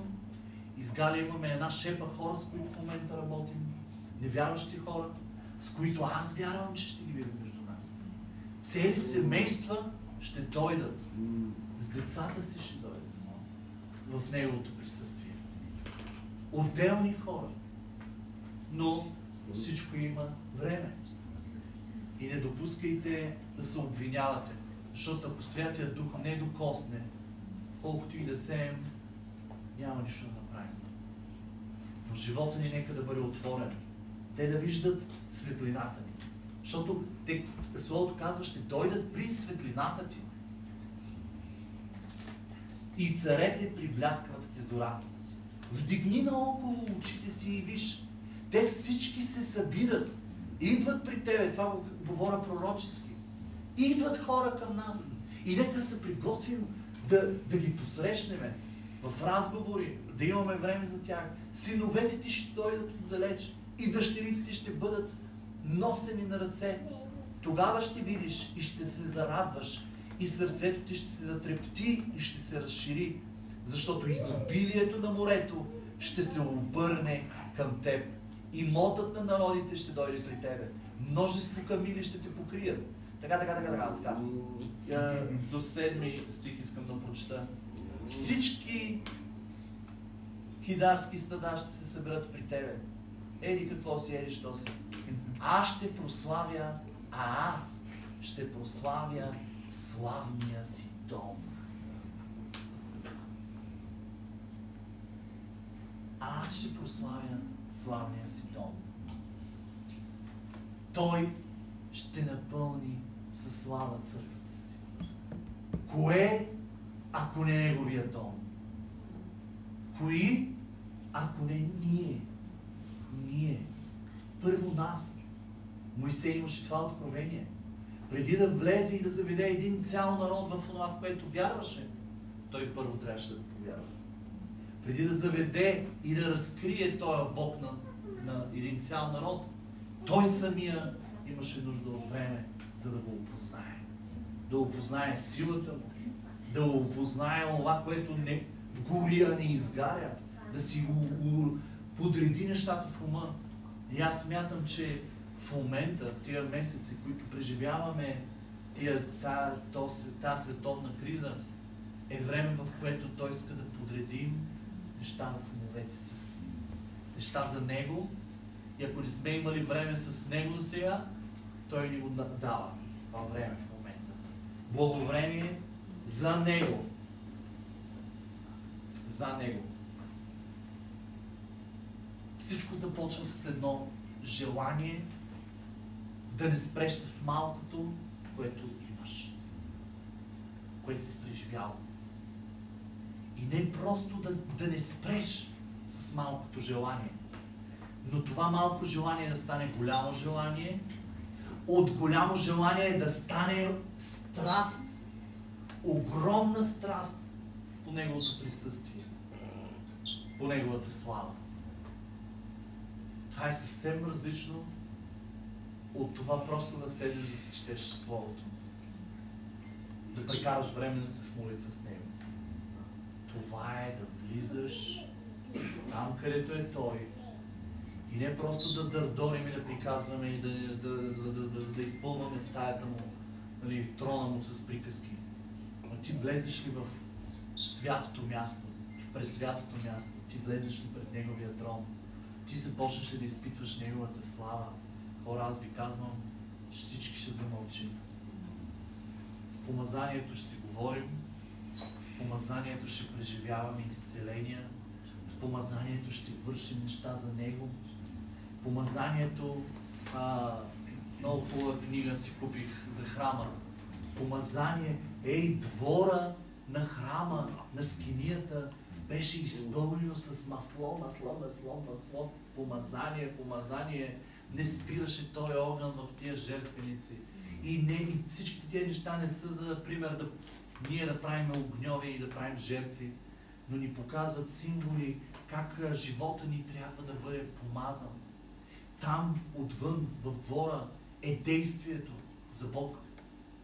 изгаля 0.78 1.18
имаме 1.18 1.48
една 1.48 1.70
шепа 1.70 2.08
хора, 2.08 2.36
с 2.36 2.44
които 2.44 2.72
в 2.72 2.78
момента 2.78 3.16
работим, 3.16 3.74
невярващи 4.20 4.76
хора, 4.76 5.08
с 5.60 5.70
които 5.70 6.02
аз 6.02 6.34
вярвам, 6.34 6.74
че 6.74 6.88
ще 6.88 7.04
ги 7.04 7.12
нас. 7.12 7.55
Цели 8.66 8.96
семейства 8.96 9.90
ще 10.20 10.40
дойдат. 10.40 11.00
С 11.76 11.88
децата 11.88 12.42
си 12.42 12.60
ще 12.60 12.78
дойдат 12.78 13.10
в 14.10 14.32
Неговото 14.32 14.76
присъствие. 14.76 15.32
Отделни 16.52 17.14
хора. 17.14 17.48
Но 18.72 19.12
всичко 19.54 19.96
има 19.96 20.28
време. 20.54 20.94
И 22.20 22.26
не 22.26 22.40
допускайте 22.40 23.36
да 23.56 23.64
се 23.64 23.78
обвинявате. 23.78 24.50
Защото 24.94 25.28
ако 25.28 25.42
Святия 25.42 25.94
Дух 25.94 26.18
не 26.24 26.36
докосне, 26.36 27.00
колкото 27.82 28.16
и 28.16 28.24
да 28.24 28.36
сеем, 28.36 28.84
няма 29.78 30.02
нищо 30.02 30.26
да 30.26 30.32
направим. 30.32 30.76
Но 32.08 32.14
живота 32.14 32.58
ни 32.58 32.68
нека 32.68 32.94
да 32.94 33.02
бъде 33.02 33.20
отворен. 33.20 33.72
Те 34.36 34.48
да 34.48 34.58
виждат 34.58 35.06
светлината 35.28 36.00
ни. 36.00 36.35
Защото 36.66 37.04
те, 37.26 37.44
Словото 37.78 38.16
казва, 38.16 38.44
ще 38.44 38.58
дойдат 38.58 39.12
при 39.12 39.34
светлината 39.34 40.08
ти. 40.08 40.18
И 42.98 43.16
царете 43.16 43.74
при 43.74 43.88
бляскавата 43.88 44.46
ти 44.48 44.62
зора. 44.62 44.98
Вдигни 45.72 46.22
наоколо 46.22 46.86
очите 46.98 47.30
си 47.30 47.52
и 47.52 47.60
виж. 47.60 48.04
Те 48.50 48.66
всички 48.66 49.22
се 49.22 49.42
събират. 49.42 50.16
Идват 50.60 51.04
при 51.04 51.24
тебе. 51.24 51.52
Това 51.52 51.70
го 51.70 51.84
говоря 52.06 52.42
пророчески. 52.42 53.10
Идват 53.76 54.18
хора 54.18 54.56
към 54.58 54.76
нас. 54.76 55.10
И 55.44 55.56
нека 55.56 55.82
се 55.82 56.02
приготвим 56.02 56.66
да, 57.08 57.32
да 57.32 57.58
ги 57.58 57.76
посрещнем 57.76 58.40
в 59.02 59.22
разговори, 59.22 59.98
да 60.14 60.24
имаме 60.24 60.54
време 60.54 60.86
за 60.86 61.02
тях. 61.02 61.24
Синовете 61.52 62.20
ти 62.20 62.30
ще 62.30 62.54
дойдат 62.54 62.90
отдалеч 62.90 63.54
и 63.78 63.90
дъщерите 63.92 64.42
ти 64.42 64.52
ще 64.52 64.70
бъдат 64.70 65.16
носени 65.68 66.22
на 66.22 66.40
ръце. 66.40 66.78
Тогава 67.40 67.82
ще 67.82 68.00
видиш 68.00 68.52
и 68.56 68.62
ще 68.62 68.84
се 68.84 69.08
зарадваш 69.08 69.86
и 70.20 70.26
сърцето 70.26 70.80
ти 70.80 70.94
ще 70.94 71.10
се 71.10 71.24
затрепти 71.24 72.02
и 72.16 72.20
ще 72.20 72.40
се 72.40 72.60
разшири, 72.60 73.20
защото 73.64 74.10
изобилието 74.10 75.00
на 75.00 75.10
морето 75.10 75.66
ще 75.98 76.22
се 76.22 76.40
обърне 76.40 77.28
към 77.56 77.80
теб. 77.82 78.06
И 78.52 78.64
мотът 78.64 79.14
на 79.14 79.24
народите 79.24 79.76
ще 79.76 79.92
дойде 79.92 80.22
при 80.22 80.40
тебе. 80.40 80.70
Множество 81.10 81.62
камили 81.68 82.02
ще 82.02 82.18
те 82.18 82.34
покрият. 82.34 82.86
Така, 83.20 83.38
така, 83.38 83.54
така, 83.54 83.70
така, 83.70 83.94
така. 83.94 84.16
До 85.50 85.60
седми 85.60 86.24
стих 86.30 86.60
искам 86.60 86.84
да 86.84 87.00
прочета. 87.00 87.46
Всички 88.10 89.00
хидарски 90.62 91.18
стада 91.18 91.56
ще 91.56 91.72
се 91.72 91.84
съберат 91.84 92.32
при 92.32 92.42
тебе. 92.42 92.76
Еди 93.42 93.68
какво 93.68 93.98
си, 93.98 94.16
еди 94.16 94.30
що 94.30 94.54
си. 94.54 94.64
Аз 95.40 95.76
ще 95.76 95.96
прославя, 95.96 96.78
а 97.10 97.54
аз 97.54 97.82
ще 98.20 98.52
прославя 98.52 99.30
славния 99.70 100.64
си 100.64 100.90
дом. 101.08 101.36
Аз 106.20 106.54
ще 106.54 106.74
прославя 106.74 107.38
славния 107.70 108.26
си 108.26 108.42
дом. 108.52 108.72
Той 110.92 111.36
ще 111.92 112.24
напълни 112.24 113.02
със 113.32 113.62
слава 113.62 113.98
църквата 113.98 114.56
си. 114.56 114.76
Кое, 115.92 116.48
ако 117.12 117.44
не 117.44 117.58
неговия 117.58 118.10
дом? 118.10 118.40
Кои, 119.98 120.54
ако 121.12 121.44
не 121.44 121.68
ние? 121.80 122.20
Ние. 123.24 123.66
Първо 124.42 124.74
нас. 124.74 125.15
Моисей 125.96 126.38
имаше 126.38 126.64
това 126.64 126.84
откровение. 126.84 127.46
Преди 128.10 128.36
да 128.36 128.50
влезе 128.50 128.96
и 128.96 129.02
да 129.02 129.10
заведе 129.10 129.46
един 129.46 129.82
цял 129.82 130.18
народ 130.18 130.50
в 130.50 130.68
това, 130.68 130.88
в 130.88 130.98
което 130.98 131.26
вярваше, 131.26 131.88
той 132.50 132.74
първо 132.74 132.96
трябваше 132.96 133.34
да 133.34 133.42
повярва. 133.42 133.88
Преди 134.84 135.04
да 135.08 135.14
заведе 135.14 135.86
и 136.04 136.14
да 136.14 136.30
разкрие 136.30 136.98
този 136.98 137.34
Бог 137.34 137.60
на, 137.62 137.72
на 138.24 138.46
един 138.54 138.80
цял 138.80 139.12
народ, 139.12 139.46
той 140.06 140.24
самия 140.24 140.94
имаше 141.26 141.62
нужда 141.62 141.90
от 141.90 142.10
време, 142.10 142.48
за 142.76 142.90
да 142.90 142.96
го 142.96 143.10
опознае. 143.10 143.76
Да 144.50 144.58
опознае 144.58 145.16
силата 145.16 145.72
му, 145.72 145.90
да 146.54 146.64
опознае 146.64 147.56
това, 147.56 147.82
което 147.84 148.16
не 148.16 148.46
гори, 148.88 149.22
а 149.22 149.34
не 149.34 149.52
изгаря, 149.52 150.10
да 150.52 150.60
си 150.60 150.86
у, 150.90 151.28
у, 151.28 151.58
подреди 151.96 152.48
нещата 152.48 152.88
в 152.88 153.02
ума. 153.02 153.34
И 153.92 154.00
аз 154.00 154.24
смятам, 154.24 154.64
че 154.64 155.02
в 155.38 155.56
момента, 155.56 156.14
тия 156.14 156.42
месеци, 156.42 156.96
които 157.04 157.24
преживяваме, 157.24 158.24
тия, 158.74 159.06
та, 159.22 159.54
то, 159.72 159.90
та 160.20 160.36
световна 160.36 160.90
криза, 161.00 161.34
е 162.10 162.20
време, 162.20 162.54
в 162.54 162.66
което 162.80 163.08
Той 163.08 163.30
иска 163.30 163.54
да 163.54 163.64
подредим 163.64 164.46
неща 164.98 165.24
в 165.24 165.52
умовете 165.52 165.96
си. 165.96 166.14
Неща 167.16 167.44
за 167.44 167.60
Него. 167.60 168.10
И 168.78 168.84
ако 168.84 169.00
не 169.00 169.06
сме 169.06 169.30
имали 169.30 169.62
време 169.62 169.96
с 169.96 170.28
Него 170.30 170.60
сега, 170.60 171.04
Той 171.70 171.88
ни 171.88 171.98
го 171.98 172.08
дава. 172.40 172.70
Това 173.06 173.22
време 173.22 173.56
в 173.56 173.76
момента. 173.78 174.12
Благовремие 174.70 175.60
за 176.06 176.36
Него. 176.36 176.86
За 179.08 179.36
Него. 179.36 179.62
Всичко 182.38 182.74
започва 182.74 183.24
с 183.24 183.46
едно 183.46 183.88
желание 184.24 185.04
да 186.36 186.48
не 186.48 186.56
спреш 186.56 186.92
с 186.92 187.24
малкото, 187.24 187.92
което 188.36 188.64
имаш, 188.90 189.32
което 190.84 191.06
си 191.06 191.20
преживял. 191.20 191.76
И 193.36 193.56
не 193.56 193.72
просто 193.72 194.16
да, 194.16 194.36
да 194.36 194.66
не 194.66 194.78
спреш 194.78 195.50
с 195.90 196.14
малкото 196.14 196.60
желание, 196.60 197.12
но 198.12 198.24
това 198.24 198.50
малко 198.50 198.84
желание 198.84 199.28
да 199.28 199.36
стане 199.36 199.72
голямо 199.78 200.12
желание, 200.12 200.80
от 201.66 201.90
голямо 201.90 202.36
желание 202.36 202.98
да 202.98 203.10
стане 203.10 203.76
страст, 203.98 204.82
огромна 205.84 206.62
страст 206.62 207.18
по 207.84 207.92
Неговото 207.92 208.40
присъствие, 208.42 209.04
по 210.38 210.46
Неговата 210.46 210.90
слава. 210.90 211.30
Това 213.30 213.48
е 213.48 213.52
съвсем 213.52 214.04
различно 214.04 214.64
от 215.98 216.14
това 216.14 216.46
просто 216.46 216.80
да 216.80 216.88
седиш 216.88 217.26
да 217.26 217.36
си 217.36 217.58
четеш 217.58 217.80
Словото. 217.80 218.42
Да 220.14 220.26
прекараш 220.26 220.72
време 220.72 221.00
в 221.00 221.36
молитва 221.36 221.72
с 221.72 221.84
Него. 221.84 222.02
Това 223.28 223.80
е 223.80 223.98
да 224.00 224.06
влизаш 224.26 225.04
там, 225.90 226.16
където 226.20 226.52
е 226.52 226.70
Той. 226.70 227.08
И 228.12 228.16
не 228.16 228.36
просто 228.36 228.82
да 228.82 228.90
дърдорим 228.90 229.48
и 229.48 229.52
да 229.52 229.64
приказваме 229.64 230.26
и 230.26 230.40
да, 230.40 230.48
да, 230.76 230.96
да, 231.12 231.32
да, 231.32 231.48
да, 231.48 231.60
да 231.60 231.82
изпълваме 231.82 232.38
стаята 232.38 232.86
му, 232.86 232.96
нали, 233.62 233.92
трона 233.98 234.28
му 234.28 234.42
с 234.42 234.66
приказки. 234.66 235.10
А 235.92 235.96
ти 235.96 236.12
влезеш 236.12 236.66
ли 236.66 236.70
в 236.70 236.86
святото 237.54 238.22
място, 238.26 238.66
в 239.02 239.12
пресвятото 239.12 239.76
място, 239.86 240.10
ти 240.28 240.38
влезеш 240.38 240.84
ли 240.84 240.88
пред 240.94 241.12
Неговия 241.12 241.56
трон, 241.56 241.86
ти 242.46 242.56
се 242.56 242.76
почнеш 242.76 243.14
ли 243.14 243.18
да 243.18 243.24
изпитваш 243.24 243.78
Неговата 243.78 244.26
слава. 244.26 244.66
Хора, 245.26 245.46
аз 245.48 245.60
ви 245.60 245.68
казвам, 245.68 246.12
всички 246.70 247.18
ще 247.18 247.30
замълчим. 247.30 247.98
В 249.54 249.66
помазанието 249.66 250.34
ще 250.34 250.46
си 250.46 250.56
говорим, 250.66 251.08
в 252.00 252.18
помазанието 252.18 252.86
ще 252.86 253.12
преживяваме 253.12 253.84
изцеления, 253.92 254.68
в 255.28 255.40
помазанието 255.40 256.10
ще 256.10 256.32
вършим 256.32 256.82
неща 256.82 257.16
за 257.16 257.42
Него. 257.42 257.68
Помазанието, 258.62 259.62
а, 260.14 260.52
много 261.18 261.40
хубава 261.40 261.78
книга 261.78 262.16
си 262.16 262.32
купих 262.40 262.88
за 262.90 263.02
храмата. 263.02 263.58
Помазание, 264.16 264.98
ей, 265.24 265.54
двора 265.54 266.34
на 266.68 266.80
храма, 266.80 267.48
на 267.74 267.82
скинията, 267.82 268.70
беше 269.08 269.42
изпълнено 269.42 270.14
с 270.14 270.46
масло, 270.46 270.98
масло, 270.98 271.38
масло, 271.46 271.82
масло, 271.92 272.32
помазание, 272.54 273.36
помазание. 273.36 274.18
Не 274.54 274.64
спираше 274.64 275.32
той 275.32 275.56
огън 275.56 275.92
в 275.92 276.12
тия 276.12 276.34
жертвеници. 276.34 277.16
И, 277.62 277.82
не, 277.82 277.94
и 277.94 278.16
всичките 278.26 278.68
тези 278.68 278.86
неща 278.86 279.18
не 279.18 279.28
са 279.28 279.48
за 279.48 279.82
пример 279.84 280.08
да 280.08 280.30
ние 280.90 281.06
да 281.06 281.20
правим 281.20 281.50
огньове 281.50 282.06
и 282.06 282.18
да 282.18 282.28
правим 282.28 282.58
жертви, 282.58 283.12
но 283.70 283.76
ни 283.76 283.94
показват 283.94 284.50
символи 284.50 285.20
как 285.50 285.78
живота 285.92 286.46
ни 286.46 286.64
трябва 286.66 287.02
да 287.02 287.12
бъде 287.12 287.46
помазан. 287.46 288.20
Там, 289.00 289.40
отвън, 289.54 290.06
в 290.24 290.32
двора, 290.32 290.88
е 291.22 291.36
действието 291.36 292.12
за 292.52 292.66
Бог. 292.66 292.98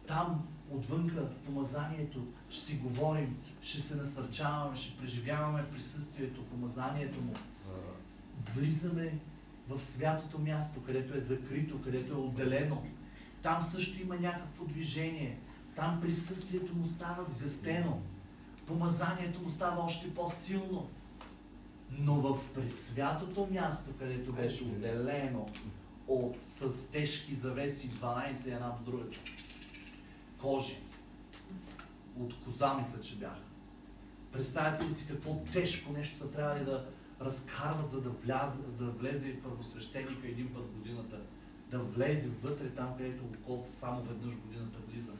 Там, 0.07 0.47
отвънка, 0.69 1.21
в 1.25 1.45
помазанието, 1.45 2.27
ще 2.49 2.65
си 2.65 2.77
говорим, 2.77 3.37
ще 3.61 3.81
се 3.81 3.95
насърчаваме, 3.95 4.75
ще 4.75 4.97
преживяваме 4.97 5.69
присъствието, 5.69 6.45
помазанието 6.45 7.21
му. 7.21 7.33
Влизаме 8.55 9.19
в 9.67 9.79
святото 9.79 10.39
място, 10.39 10.81
където 10.87 11.17
е 11.17 11.19
закрито, 11.19 11.81
където 11.81 12.13
е 12.13 12.17
отделено. 12.17 12.83
Там 13.41 13.61
също 13.61 14.01
има 14.01 14.15
някакво 14.15 14.65
движение. 14.65 15.39
Там 15.75 16.01
присъствието 16.01 16.75
му 16.75 16.85
става 16.85 17.23
сгъстено. 17.23 18.01
Помазанието 18.65 19.41
му 19.41 19.49
става 19.49 19.83
още 19.83 20.13
по-силно. 20.13 20.89
Но 21.91 22.15
в 22.15 22.53
пресвятото 22.53 23.47
място, 23.51 23.91
където 23.99 24.33
беше 24.33 24.63
отделено 24.63 25.45
от, 26.07 26.43
с 26.43 26.91
тежки 26.91 27.33
завеси 27.33 27.89
12 27.89 28.47
една 28.47 28.69
до 28.69 28.91
друга, 28.91 29.03
кожи, 30.41 30.77
от 32.19 32.35
коза 32.43 32.73
мисля, 32.73 33.01
че 33.01 33.15
бяха. 33.15 33.41
Представете 34.31 34.85
ли 34.85 34.91
си 34.91 35.07
какво 35.07 35.35
тежко 35.53 35.93
нещо 35.93 36.17
са 36.17 36.31
трябвали 36.31 36.65
да 36.65 36.85
разкарват, 37.25 37.91
за 37.91 38.01
да, 38.01 38.09
вляз, 38.09 38.57
да 38.77 38.85
влезе 38.85 39.41
първосвещеника 39.43 40.27
един 40.27 40.53
път 40.53 40.63
в 40.63 40.77
годината, 40.77 41.21
да 41.71 41.79
влезе 41.79 42.29
вътре 42.29 42.69
там, 42.69 42.97
където 42.97 43.23
около 43.23 43.67
само 43.71 44.03
веднъж 44.03 44.35
годината 44.35 44.79
влиза. 44.87 45.13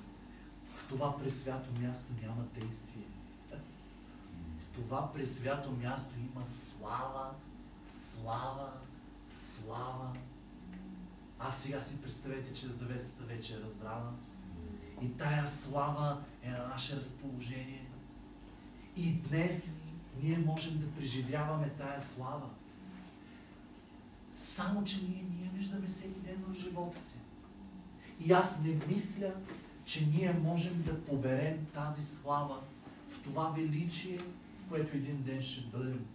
В 0.76 0.90
това 0.90 1.18
пресвято 1.18 1.82
място 1.82 2.06
няма 2.22 2.44
действие. 2.44 3.04
В 4.60 4.76
това 4.76 5.14
пресвято 5.14 5.72
място 5.72 6.14
има 6.20 6.46
слава, 6.46 7.30
слава, 7.90 8.74
слава. 9.30 10.14
А 11.40 11.52
сега 11.52 11.82
си 11.82 12.02
представете, 12.02 12.54
че 12.54 12.68
завесата 12.68 13.24
вече 13.24 13.54
е 13.54 13.60
раздрана. 13.60 14.12
И 15.02 15.12
тая 15.12 15.48
слава 15.48 16.24
е 16.44 16.52
на 16.52 16.68
наше 16.68 16.96
разположение. 16.96 17.90
И 18.96 19.14
днес 19.14 19.80
ние 20.22 20.38
можем 20.38 20.80
да 20.80 20.92
преживяваме 20.92 21.70
тая 21.70 22.02
слава. 22.02 22.50
Само, 24.34 24.84
че 24.84 25.02
ние 25.02 25.26
ние 25.32 25.52
виждаме 25.54 25.88
всеки 25.88 26.20
ден 26.20 26.44
в 26.48 26.60
живота 26.60 27.02
си. 27.02 27.20
И 28.26 28.32
аз 28.32 28.62
не 28.64 28.80
мисля, 28.88 29.34
че 29.86 30.06
ние 30.06 30.34
можем 30.34 30.84
да 30.84 31.06
поберем 31.06 31.66
тази 31.74 32.04
слава 32.04 32.62
в 33.10 33.24
това 33.24 33.50
величие, 33.50 34.20
което 34.70 34.98
един 34.98 35.24
ден 35.24 35.42
ще 35.42 35.78
бъдем 35.78 36.06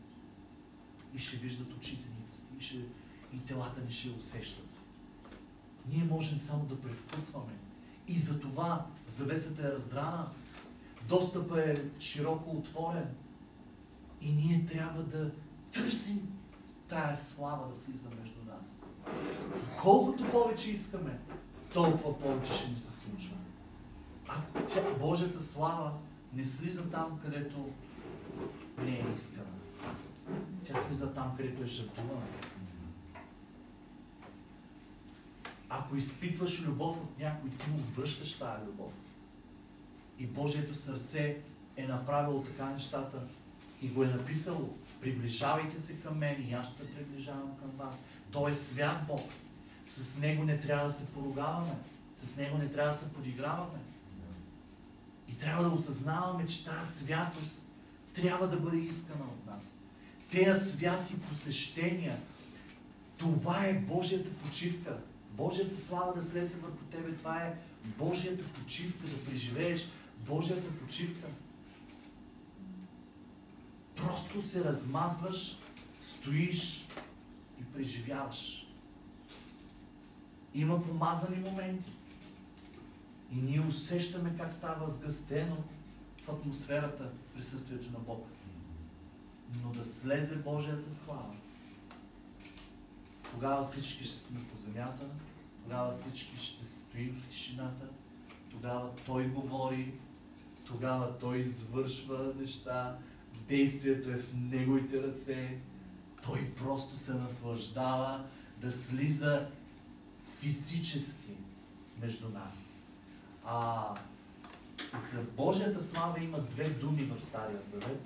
и 1.15 1.19
ще 1.19 1.37
виждат 1.37 1.73
очите 1.73 2.09
ни 2.09 2.19
и, 2.59 2.63
ще, 2.63 2.77
и 3.35 3.39
телата 3.47 3.81
ни 3.81 3.91
ще 3.91 4.11
усещат. 4.11 4.69
Ние 5.93 6.05
можем 6.05 6.39
само 6.39 6.65
да 6.65 6.81
превкусваме. 6.81 7.53
И 8.09 8.19
за 8.19 8.41
това 8.41 8.87
завесата 9.07 9.63
е 9.63 9.73
раздрана, 9.73 10.29
достъпът 11.09 11.59
е 11.59 11.85
широко 12.01 12.51
отворен. 12.51 13.15
И 14.21 14.33
ние 14.33 14.67
трябва 14.67 15.03
да 15.03 15.31
търсим 15.73 16.39
тая 16.89 17.17
слава 17.17 17.69
да 17.69 17.75
слиза 17.75 18.09
между 18.21 18.39
нас. 18.45 18.79
Колкото 19.83 20.31
повече 20.31 20.71
искаме, 20.71 21.19
толкова 21.75 22.19
повече 22.19 22.53
ще 22.53 22.71
ни 22.71 22.79
се 22.79 22.93
случва. 22.93 23.37
Ако 24.29 24.63
тя, 24.69 24.83
Божията 24.99 25.41
слава 25.41 25.93
не 26.33 26.45
слиза 26.45 26.91
там, 26.91 27.21
където 27.23 27.69
не 28.79 28.91
е 28.91 29.05
искана. 29.17 29.47
Тя 30.65 30.77
слиза 30.77 31.13
там, 31.15 31.35
където 31.37 31.63
е 31.63 31.67
жертвувана. 31.67 32.27
Ако 35.69 35.97
изпитваш 35.97 36.63
любов 36.63 36.97
от 36.97 37.19
някой, 37.19 37.51
ти 37.51 37.71
му 37.71 37.79
връщаш 37.79 38.39
тази 38.39 38.67
любов. 38.67 38.93
И 40.19 40.27
Божието 40.27 40.75
сърце 40.75 41.41
е 41.77 41.87
направило 41.87 42.43
така 42.43 42.71
нещата 42.71 43.23
и 43.83 43.89
го 43.89 44.05
е 44.05 44.07
написало. 44.07 44.77
Приближавайте 45.01 45.79
се 45.79 46.01
към 46.01 46.19
мен 46.19 46.49
и 46.49 46.53
аз 46.53 46.67
ще 46.67 46.75
се 46.75 46.95
приближавам 46.95 47.57
към 47.61 47.87
вас. 47.87 47.97
Той 48.31 48.51
е 48.51 48.55
свят 48.55 48.97
Бог. 49.07 49.31
С 49.85 50.19
Него 50.19 50.45
не 50.45 50.61
трябва 50.61 50.87
да 50.87 50.93
се 50.93 51.07
поругаваме. 51.07 51.73
С 52.17 52.37
Него 52.37 52.59
не 52.59 52.69
трябва 52.69 52.93
да 52.93 52.99
се 52.99 53.13
подиграваме. 53.13 53.79
И 55.29 55.35
трябва 55.35 55.65
да 55.65 55.71
осъзнаваме, 55.71 56.47
че 56.47 56.65
тази 56.65 57.05
святост 57.05 57.63
трябва 58.15 58.49
да 58.49 58.57
бъде 58.57 58.77
искана 58.77 59.25
от 59.25 59.47
нас. 59.47 59.75
Тези 60.31 60.71
святи 60.71 61.21
посещения, 61.21 62.17
това 63.17 63.65
е 63.65 63.75
Божията 63.75 64.31
почивка. 64.31 64.97
Божията 65.31 65.77
слава 65.77 66.15
да 66.15 66.23
слезе 66.23 66.57
върху 66.57 66.85
тебе, 66.91 67.13
това 67.13 67.43
е 67.43 67.59
Божията 67.99 68.45
почивка, 68.45 69.07
да 69.07 69.25
преживееш 69.25 69.89
Божията 70.27 70.71
почивка. 70.71 71.29
Просто 74.03 74.43
се 74.43 74.65
размазваш, 74.65 75.59
стоиш 76.03 76.87
и 77.61 77.65
преживяваш. 77.75 78.67
Има 80.55 80.83
помазани 80.83 81.37
моменти. 81.37 81.93
И 83.33 83.37
ние 83.37 83.61
усещаме 83.61 84.37
как 84.37 84.53
става 84.53 84.91
сгъстено 84.91 85.57
в 86.23 86.29
атмосферата 86.29 87.11
присъствието 87.35 87.91
на 87.91 87.99
Бога. 87.99 88.29
Но 89.63 89.71
да 89.71 89.85
слезе 89.85 90.37
Божията 90.37 90.95
слава. 90.95 91.35
Тогава 93.31 93.65
всички 93.65 94.05
ще 94.05 94.17
сме 94.17 94.41
по 94.41 94.71
земята, 94.71 95.07
тогава 95.63 95.93
всички 95.93 96.37
ще 96.37 96.67
стоим 96.67 97.15
в 97.15 97.29
тишината, 97.29 97.89
тогава 98.51 98.91
Той 99.07 99.29
говори, 99.29 99.95
тогава 100.67 101.19
Той 101.19 101.39
извършва 101.39 102.33
неща, 102.37 102.99
действието 103.49 104.11
е 104.11 104.17
в 104.17 104.35
Неговите 104.35 105.03
ръце, 105.03 105.57
Той 106.23 106.51
просто 106.51 106.97
се 106.97 107.15
наслаждава 107.15 108.25
да 108.61 108.71
слиза 108.71 109.47
физически 110.41 111.33
между 112.01 112.29
нас. 112.29 112.73
А, 113.45 113.95
за 114.97 115.23
Божията 115.23 115.83
слава 115.83 116.21
има 116.21 116.39
две 116.39 116.69
думи 116.69 117.03
в 117.03 117.23
Стария 117.23 117.63
Завет 117.63 118.03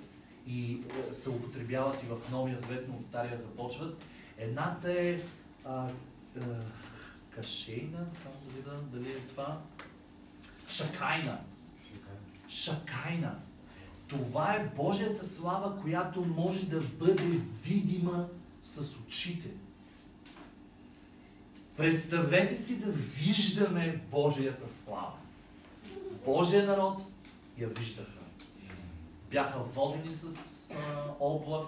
и 0.47 0.73
е, 0.73 1.13
се 1.13 1.29
употребяват 1.29 2.03
и 2.03 2.05
в 2.05 2.31
Новия 2.31 2.59
Завет, 2.59 2.85
но 2.89 2.95
от 2.95 3.05
Стария 3.05 3.37
започват. 3.37 4.05
Едната 4.37 4.91
е 4.91 5.19
а, 5.65 5.89
а, 6.37 6.41
кашейна, 7.29 8.05
само 8.23 8.35
да 8.45 8.55
видя 8.55 8.81
дали 8.91 9.11
е 9.11 9.19
това. 9.19 9.61
Шакайна. 10.67 11.39
Шакайна. 12.47 13.39
Това 14.07 14.53
е 14.53 14.71
Божията 14.75 15.25
слава, 15.25 15.81
която 15.81 16.25
може 16.25 16.65
да 16.65 16.81
бъде 16.81 17.39
видима 17.63 18.27
с 18.63 18.99
очите. 18.99 19.49
Представете 21.77 22.55
си 22.55 22.79
да 22.79 22.91
виждаме 22.91 24.01
Божията 24.11 24.69
слава. 24.69 25.13
Божия 26.25 26.65
народ 26.65 27.01
я 27.57 27.67
виждаха. 27.67 28.09
Бяха 29.31 29.59
водени 29.59 30.11
с 30.11 30.71
а, 30.71 30.75
облак, 31.19 31.67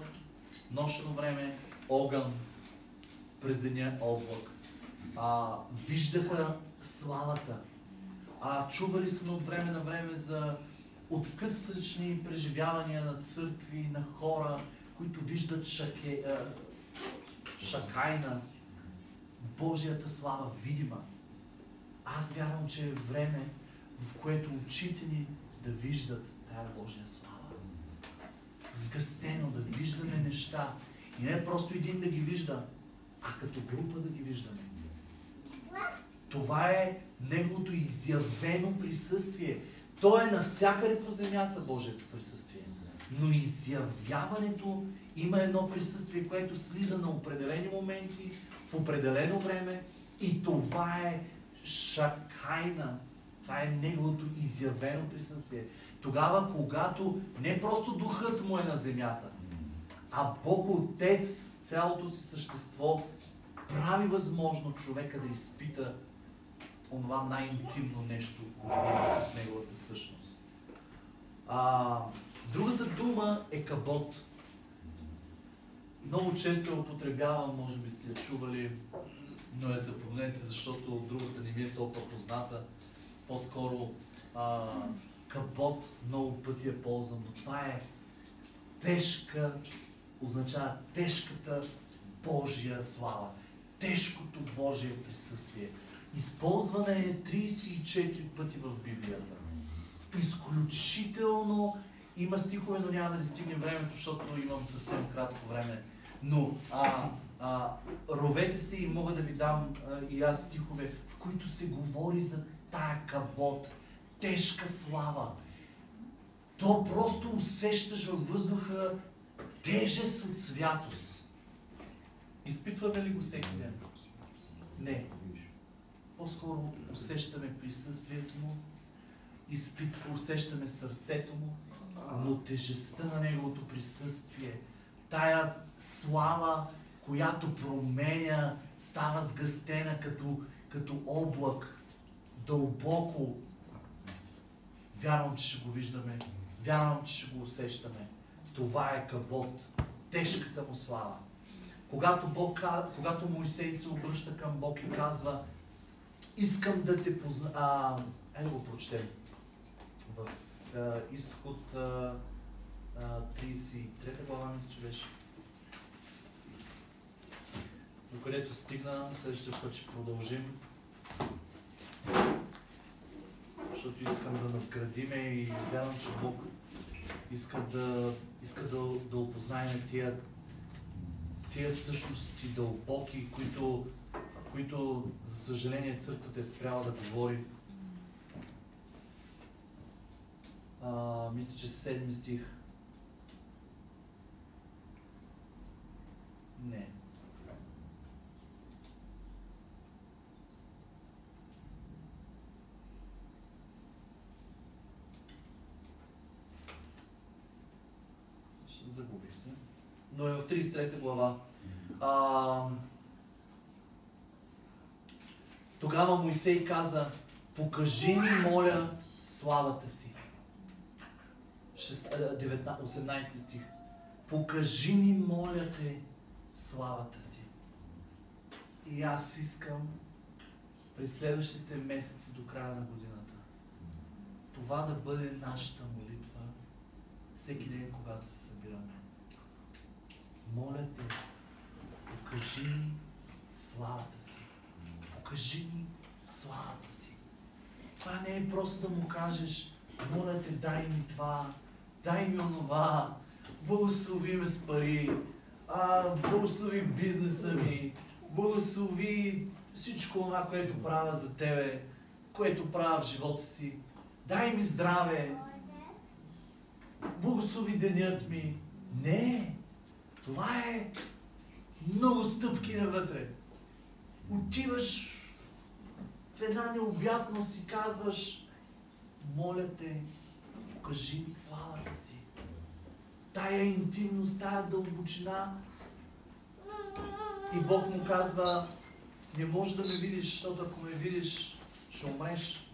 нощно 0.72 1.14
време, 1.14 1.58
огън, 1.90 2.34
през 3.42 3.62
деня 3.62 3.98
облак. 4.02 4.52
А, 5.16 5.56
виждаха 5.88 6.56
славата. 6.82 7.58
А, 8.42 8.68
чували 8.68 9.10
сме 9.10 9.32
от 9.32 9.42
време 9.42 9.72
на 9.72 9.80
време 9.80 10.16
за 10.16 10.58
откъслични 11.10 12.24
преживявания 12.24 13.06
на 13.06 13.22
църкви, 13.22 13.90
на 13.94 14.04
хора, 14.04 14.60
които 14.98 15.26
виждат 15.26 15.66
шаке, 15.66 16.24
шакайна, 17.62 18.42
Божията 19.58 20.10
слава 20.10 20.52
видима. 20.64 21.04
Аз 22.06 22.32
вярвам, 22.32 22.68
че 22.68 22.88
е 22.88 22.92
време, 22.92 23.50
в 24.00 24.18
което 24.18 24.50
очите 24.66 25.06
ни 25.06 25.28
да 25.64 25.72
виждат 25.72 26.28
тая 26.50 26.70
Божия 26.78 27.08
слава. 27.08 27.36
Сгъстено 28.74 29.52
да 29.52 29.60
виждаме 29.60 30.18
неща. 30.18 30.74
И 31.22 31.24
не 31.24 31.46
просто 31.46 31.74
един 31.74 32.00
да 32.00 32.08
ги 32.08 32.20
вижда, 32.20 32.66
а 33.22 33.40
като 33.40 33.62
група 33.62 34.00
да 34.00 34.10
ги 34.10 34.24
виждаме. 34.24 34.62
Това 36.30 36.70
е 36.70 37.06
Неговото 37.22 37.74
изявено 37.74 38.80
присъствие. 38.80 39.60
То 40.02 40.22
е 40.22 40.32
навсякъде 40.32 41.00
по 41.00 41.12
земята 41.12 41.60
Божието 41.60 42.06
присъствие. 42.06 42.62
Но 43.20 43.32
изявяването 43.32 44.84
има 45.16 45.40
едно 45.40 45.70
присъствие, 45.70 46.28
което 46.28 46.56
слиза 46.56 46.98
на 46.98 47.10
определени 47.10 47.70
моменти, 47.74 48.32
в 48.70 48.74
определено 48.74 49.40
време 49.40 49.84
и 50.22 50.44
това 50.44 50.98
е 50.98 51.24
шакайна. 51.64 53.00
Това 53.44 53.62
е 53.62 53.78
неговото 53.82 54.26
изявено 54.42 55.10
присъствие. 55.10 55.64
Тогава, 56.02 56.54
когато 56.56 57.22
не 57.42 57.62
просто 57.62 57.92
духът 57.92 58.48
му 58.48 58.60
е 58.60 58.64
на 58.64 58.76
земята, 58.76 59.28
а 60.12 60.34
Бог 60.44 60.70
Отец, 60.70 61.60
цялото 61.64 62.10
си 62.10 62.24
същество, 62.24 63.04
прави 63.70 64.08
възможно 64.08 64.74
човека 64.74 65.20
да 65.20 65.28
изпита 65.28 65.96
онова 66.96 67.24
най-интимно 67.24 68.02
нещо 68.02 68.42
от 68.64 69.36
неговата 69.36 69.76
същност. 69.76 70.40
А, 71.48 72.00
другата 72.54 72.86
дума 72.86 73.46
е 73.52 73.66
кабот. 73.66 74.24
Много 76.06 76.36
често 76.36 76.72
я 76.72 76.80
употребявам, 76.80 77.56
може 77.58 77.78
би 77.78 77.90
сте 77.90 78.08
я 78.08 78.14
чували, 78.14 78.72
но 79.62 79.70
я 79.70 79.78
запомнете, 79.78 80.38
защото 80.38 80.92
другата 80.92 81.42
не 81.42 81.52
ми 81.52 81.64
е 81.64 81.74
толкова 81.74 82.10
позната. 82.10 82.64
По-скоро 83.28 83.92
а, 84.36 84.68
кабот 85.28 85.86
много 86.08 86.44
пъти 86.44 86.70
е 86.70 86.82
ползвам, 86.82 87.24
но 87.26 87.32
това 87.32 87.60
е 87.60 87.80
тежка, 88.82 89.54
означава 90.22 90.78
тежката 90.94 91.62
Божия 92.24 92.84
слава, 92.84 93.30
тежкото 93.80 94.40
Божие 94.56 95.04
присъствие. 95.04 95.70
Използване 96.18 97.00
е 97.00 97.16
34 97.16 98.28
пъти 98.30 98.58
в 98.58 98.80
Библията. 98.84 99.36
Изключително 100.20 101.78
има 102.18 102.38
стихове, 102.38 102.80
но 102.80 102.92
няма 102.92 103.10
да 103.10 103.18
ни 103.18 103.26
стигнем 103.26 103.60
времето, 103.60 103.96
защото 103.96 104.26
имам 104.44 104.66
съвсем 104.66 105.08
кратко 105.14 105.50
време. 105.50 105.82
Но 106.24 106.58
а, 106.72 107.10
а, 107.40 107.72
ровете 108.10 108.58
се 108.58 108.84
и 108.84 108.88
мога 108.88 109.14
да 109.14 109.22
ви 109.22 109.34
дам 109.34 109.74
а, 109.90 110.00
и 110.10 110.22
аз 110.22 110.44
стихове, 110.44 110.94
в 111.08 111.16
които 111.16 111.50
се 111.50 111.68
говори 111.68 112.22
за 112.22 112.44
тая 112.72 113.02
кабот, 113.06 113.72
тежка 114.20 114.68
слава. 114.68 115.32
То 116.58 116.84
просто 116.84 117.30
усещаш 117.30 118.06
във 118.06 118.28
въздуха 118.28 118.94
тежест 119.64 120.26
от 120.26 120.40
святост. 120.40 121.28
Изпитваме 122.46 123.04
ли 123.04 123.10
го 123.10 123.22
всеки 123.22 123.50
ден? 123.50 123.74
Не. 124.80 125.06
По-скоро 126.26 126.74
усещаме 126.92 127.54
присъствието 127.60 128.34
му, 128.38 128.58
изпитва, 129.50 130.14
усещаме 130.14 130.68
сърцето 130.68 131.36
му, 131.36 131.58
но 132.20 132.38
тежестта 132.38 133.04
на 133.04 133.20
неговото 133.20 133.68
присъствие, 133.68 134.60
тая 135.10 135.56
слава, 135.78 136.68
която 137.02 137.56
променя, 137.56 138.58
става 138.78 139.22
сгъстена 139.22 140.00
като, 140.00 140.42
като 140.70 141.02
облак, 141.08 141.84
дълбоко. 142.48 143.36
Вярвам, 144.98 145.36
че 145.36 145.48
ще 145.48 145.66
го 145.66 145.72
виждаме. 145.72 146.20
Вярвам, 146.64 147.04
че 147.04 147.14
ще 147.14 147.36
го 147.36 147.44
усещаме. 147.44 148.08
Това 148.54 148.90
е 148.90 149.08
кабот. 149.08 149.80
Тежката 150.12 150.64
му 150.70 150.76
слава. 150.76 151.16
Когато, 151.90 152.28
Бог, 152.28 152.64
когато 152.96 153.30
Моисей 153.30 153.74
се 153.74 153.90
обръща 153.90 154.38
към 154.38 154.52
Бог 154.52 154.80
и 154.80 154.92
казва, 154.92 155.44
искам 156.38 156.82
да 156.82 157.04
те 157.04 157.20
позна... 157.20 157.52
А, 157.56 157.98
айде 158.38 158.50
го 158.50 158.64
прочетем. 158.64 159.08
В 160.18 160.28
а, 160.76 161.02
изход 161.12 161.76
а, 161.76 162.14
а, 163.02 163.22
33 163.42 163.88
глава, 164.28 164.54
мисля, 164.54 164.70
че 164.70 164.80
беше. 164.80 165.06
До 168.14 168.22
където 168.22 168.54
стигна, 168.54 169.10
следващия 169.22 169.62
път 169.62 169.74
ще 169.74 169.88
продължим. 169.92 170.60
Защото 173.74 174.04
искам 174.04 174.34
да 174.34 174.50
надградиме 174.50 175.16
и 175.16 175.54
вярвам, 175.72 176.00
че 176.00 176.08
Бог 176.22 176.44
иска 177.32 177.62
да, 177.72 178.14
иска 178.44 178.64
да, 178.64 179.00
да 179.12 179.18
опознаем 179.18 179.84
тия, 179.90 180.20
тия 181.54 181.72
същности 181.72 182.48
дълбоки, 182.48 183.32
които, 183.32 183.88
които, 184.56 185.12
за 185.26 185.36
съжаление, 185.36 185.98
църквата 185.98 186.40
е 186.40 186.44
спряла 186.44 186.84
да 186.84 186.92
говори. 186.92 187.46
А, 190.84 191.30
мисля, 191.34 191.60
че 191.60 191.68
седми 191.68 192.14
стих. 192.14 192.42
Не. 196.66 196.88
Загубих 208.96 209.36
се. 209.36 209.50
Но 210.18 210.28
е 210.28 210.34
в 210.34 210.48
33 210.48 211.00
глава. 211.00 211.38
А, 212.00 212.70
тогава 215.80 216.16
Моисей 216.16 216.66
каза, 216.66 217.12
покажи 217.56 218.16
ми, 218.16 218.30
моля, 218.52 218.90
славата 219.22 219.90
си. 219.90 220.14
18 222.84 223.38
стих. 223.38 223.62
Покажи 224.28 224.96
ми, 224.96 225.14
моля 225.28 225.72
те, 225.72 226.02
славата 226.54 227.22
си. 227.22 227.42
И 228.92 229.04
аз 229.04 229.38
искам 229.38 229.88
през 230.98 231.20
следващите 231.20 231.76
месеци 231.76 232.32
до 232.32 232.46
края 232.46 232.76
на 232.76 232.82
годината 232.82 233.16
това 234.56 234.82
да 234.82 234.94
бъде 234.94 235.32
нашата 235.32 235.84
молитва 235.84 236.40
всеки 237.34 237.70
ден, 237.70 237.92
когато 237.92 238.28
се 238.28 238.46
събираме. 238.46 238.94
Моля 240.56 240.88
те, 240.96 241.16
покажи 242.06 242.68
ми 242.68 242.92
славата 243.54 244.22
си. 244.22 244.25
Покажи 245.36 245.68
ми 245.74 245.86
славата 246.26 246.94
си. 246.94 247.16
Това 248.00 248.22
не 248.28 248.38
е 248.38 248.50
просто 248.50 248.82
да 248.82 248.96
му 248.96 249.08
кажеш, 249.08 249.76
моля 250.16 250.42
те, 250.42 250.52
дай 250.52 250.88
ми 250.88 251.04
това, 251.10 251.54
дай 252.04 252.28
ми 252.28 252.40
онова, 252.40 253.18
благослови 253.62 254.38
ме 254.38 254.48
с 254.48 254.68
пари, 254.68 255.12
а, 255.68 256.10
благослови 256.16 256.82
бизнеса 256.82 257.54
ми, 257.54 257.94
благослови 258.30 259.48
всичко 259.74 260.20
това, 260.20 260.48
което 260.50 260.84
правя 260.84 261.16
за 261.16 261.34
тебе, 261.34 261.84
което 262.34 262.72
правя 262.72 263.02
в 263.02 263.06
живота 263.06 263.44
си. 263.44 263.76
Дай 264.28 264.56
ми 264.56 264.64
здраве, 264.64 265.36
благослови 267.22 267.78
денят 267.78 268.30
ми. 268.30 268.58
Не, 269.04 269.56
това 270.24 270.60
е 270.60 270.92
много 271.94 272.24
стъпки 272.24 272.76
навътре. 272.76 273.28
Отиваш 274.30 275.15
в 276.36 276.42
една 276.42 276.72
необятност 276.72 277.58
и 277.58 277.68
казваш, 277.68 278.48
моля 279.36 279.76
те, 279.78 280.02
покажи 280.74 281.26
ми 281.28 281.34
славата 281.34 281.96
си. 281.96 282.16
Тая 283.34 283.64
интимност, 283.64 284.40
тая 284.40 284.64
дълбочина. 284.64 285.54
И 287.56 287.60
Бог 287.68 287.90
му 287.90 288.06
казва, 288.08 288.68
не 289.38 289.46
можеш 289.46 289.76
да 289.76 289.88
ме 289.88 289.98
видиш, 289.98 290.24
защото 290.26 290.64
ако 290.64 290.82
ме 290.82 290.92
видиш, 290.92 291.60
ще 291.90 292.06
умреш. 292.06 292.72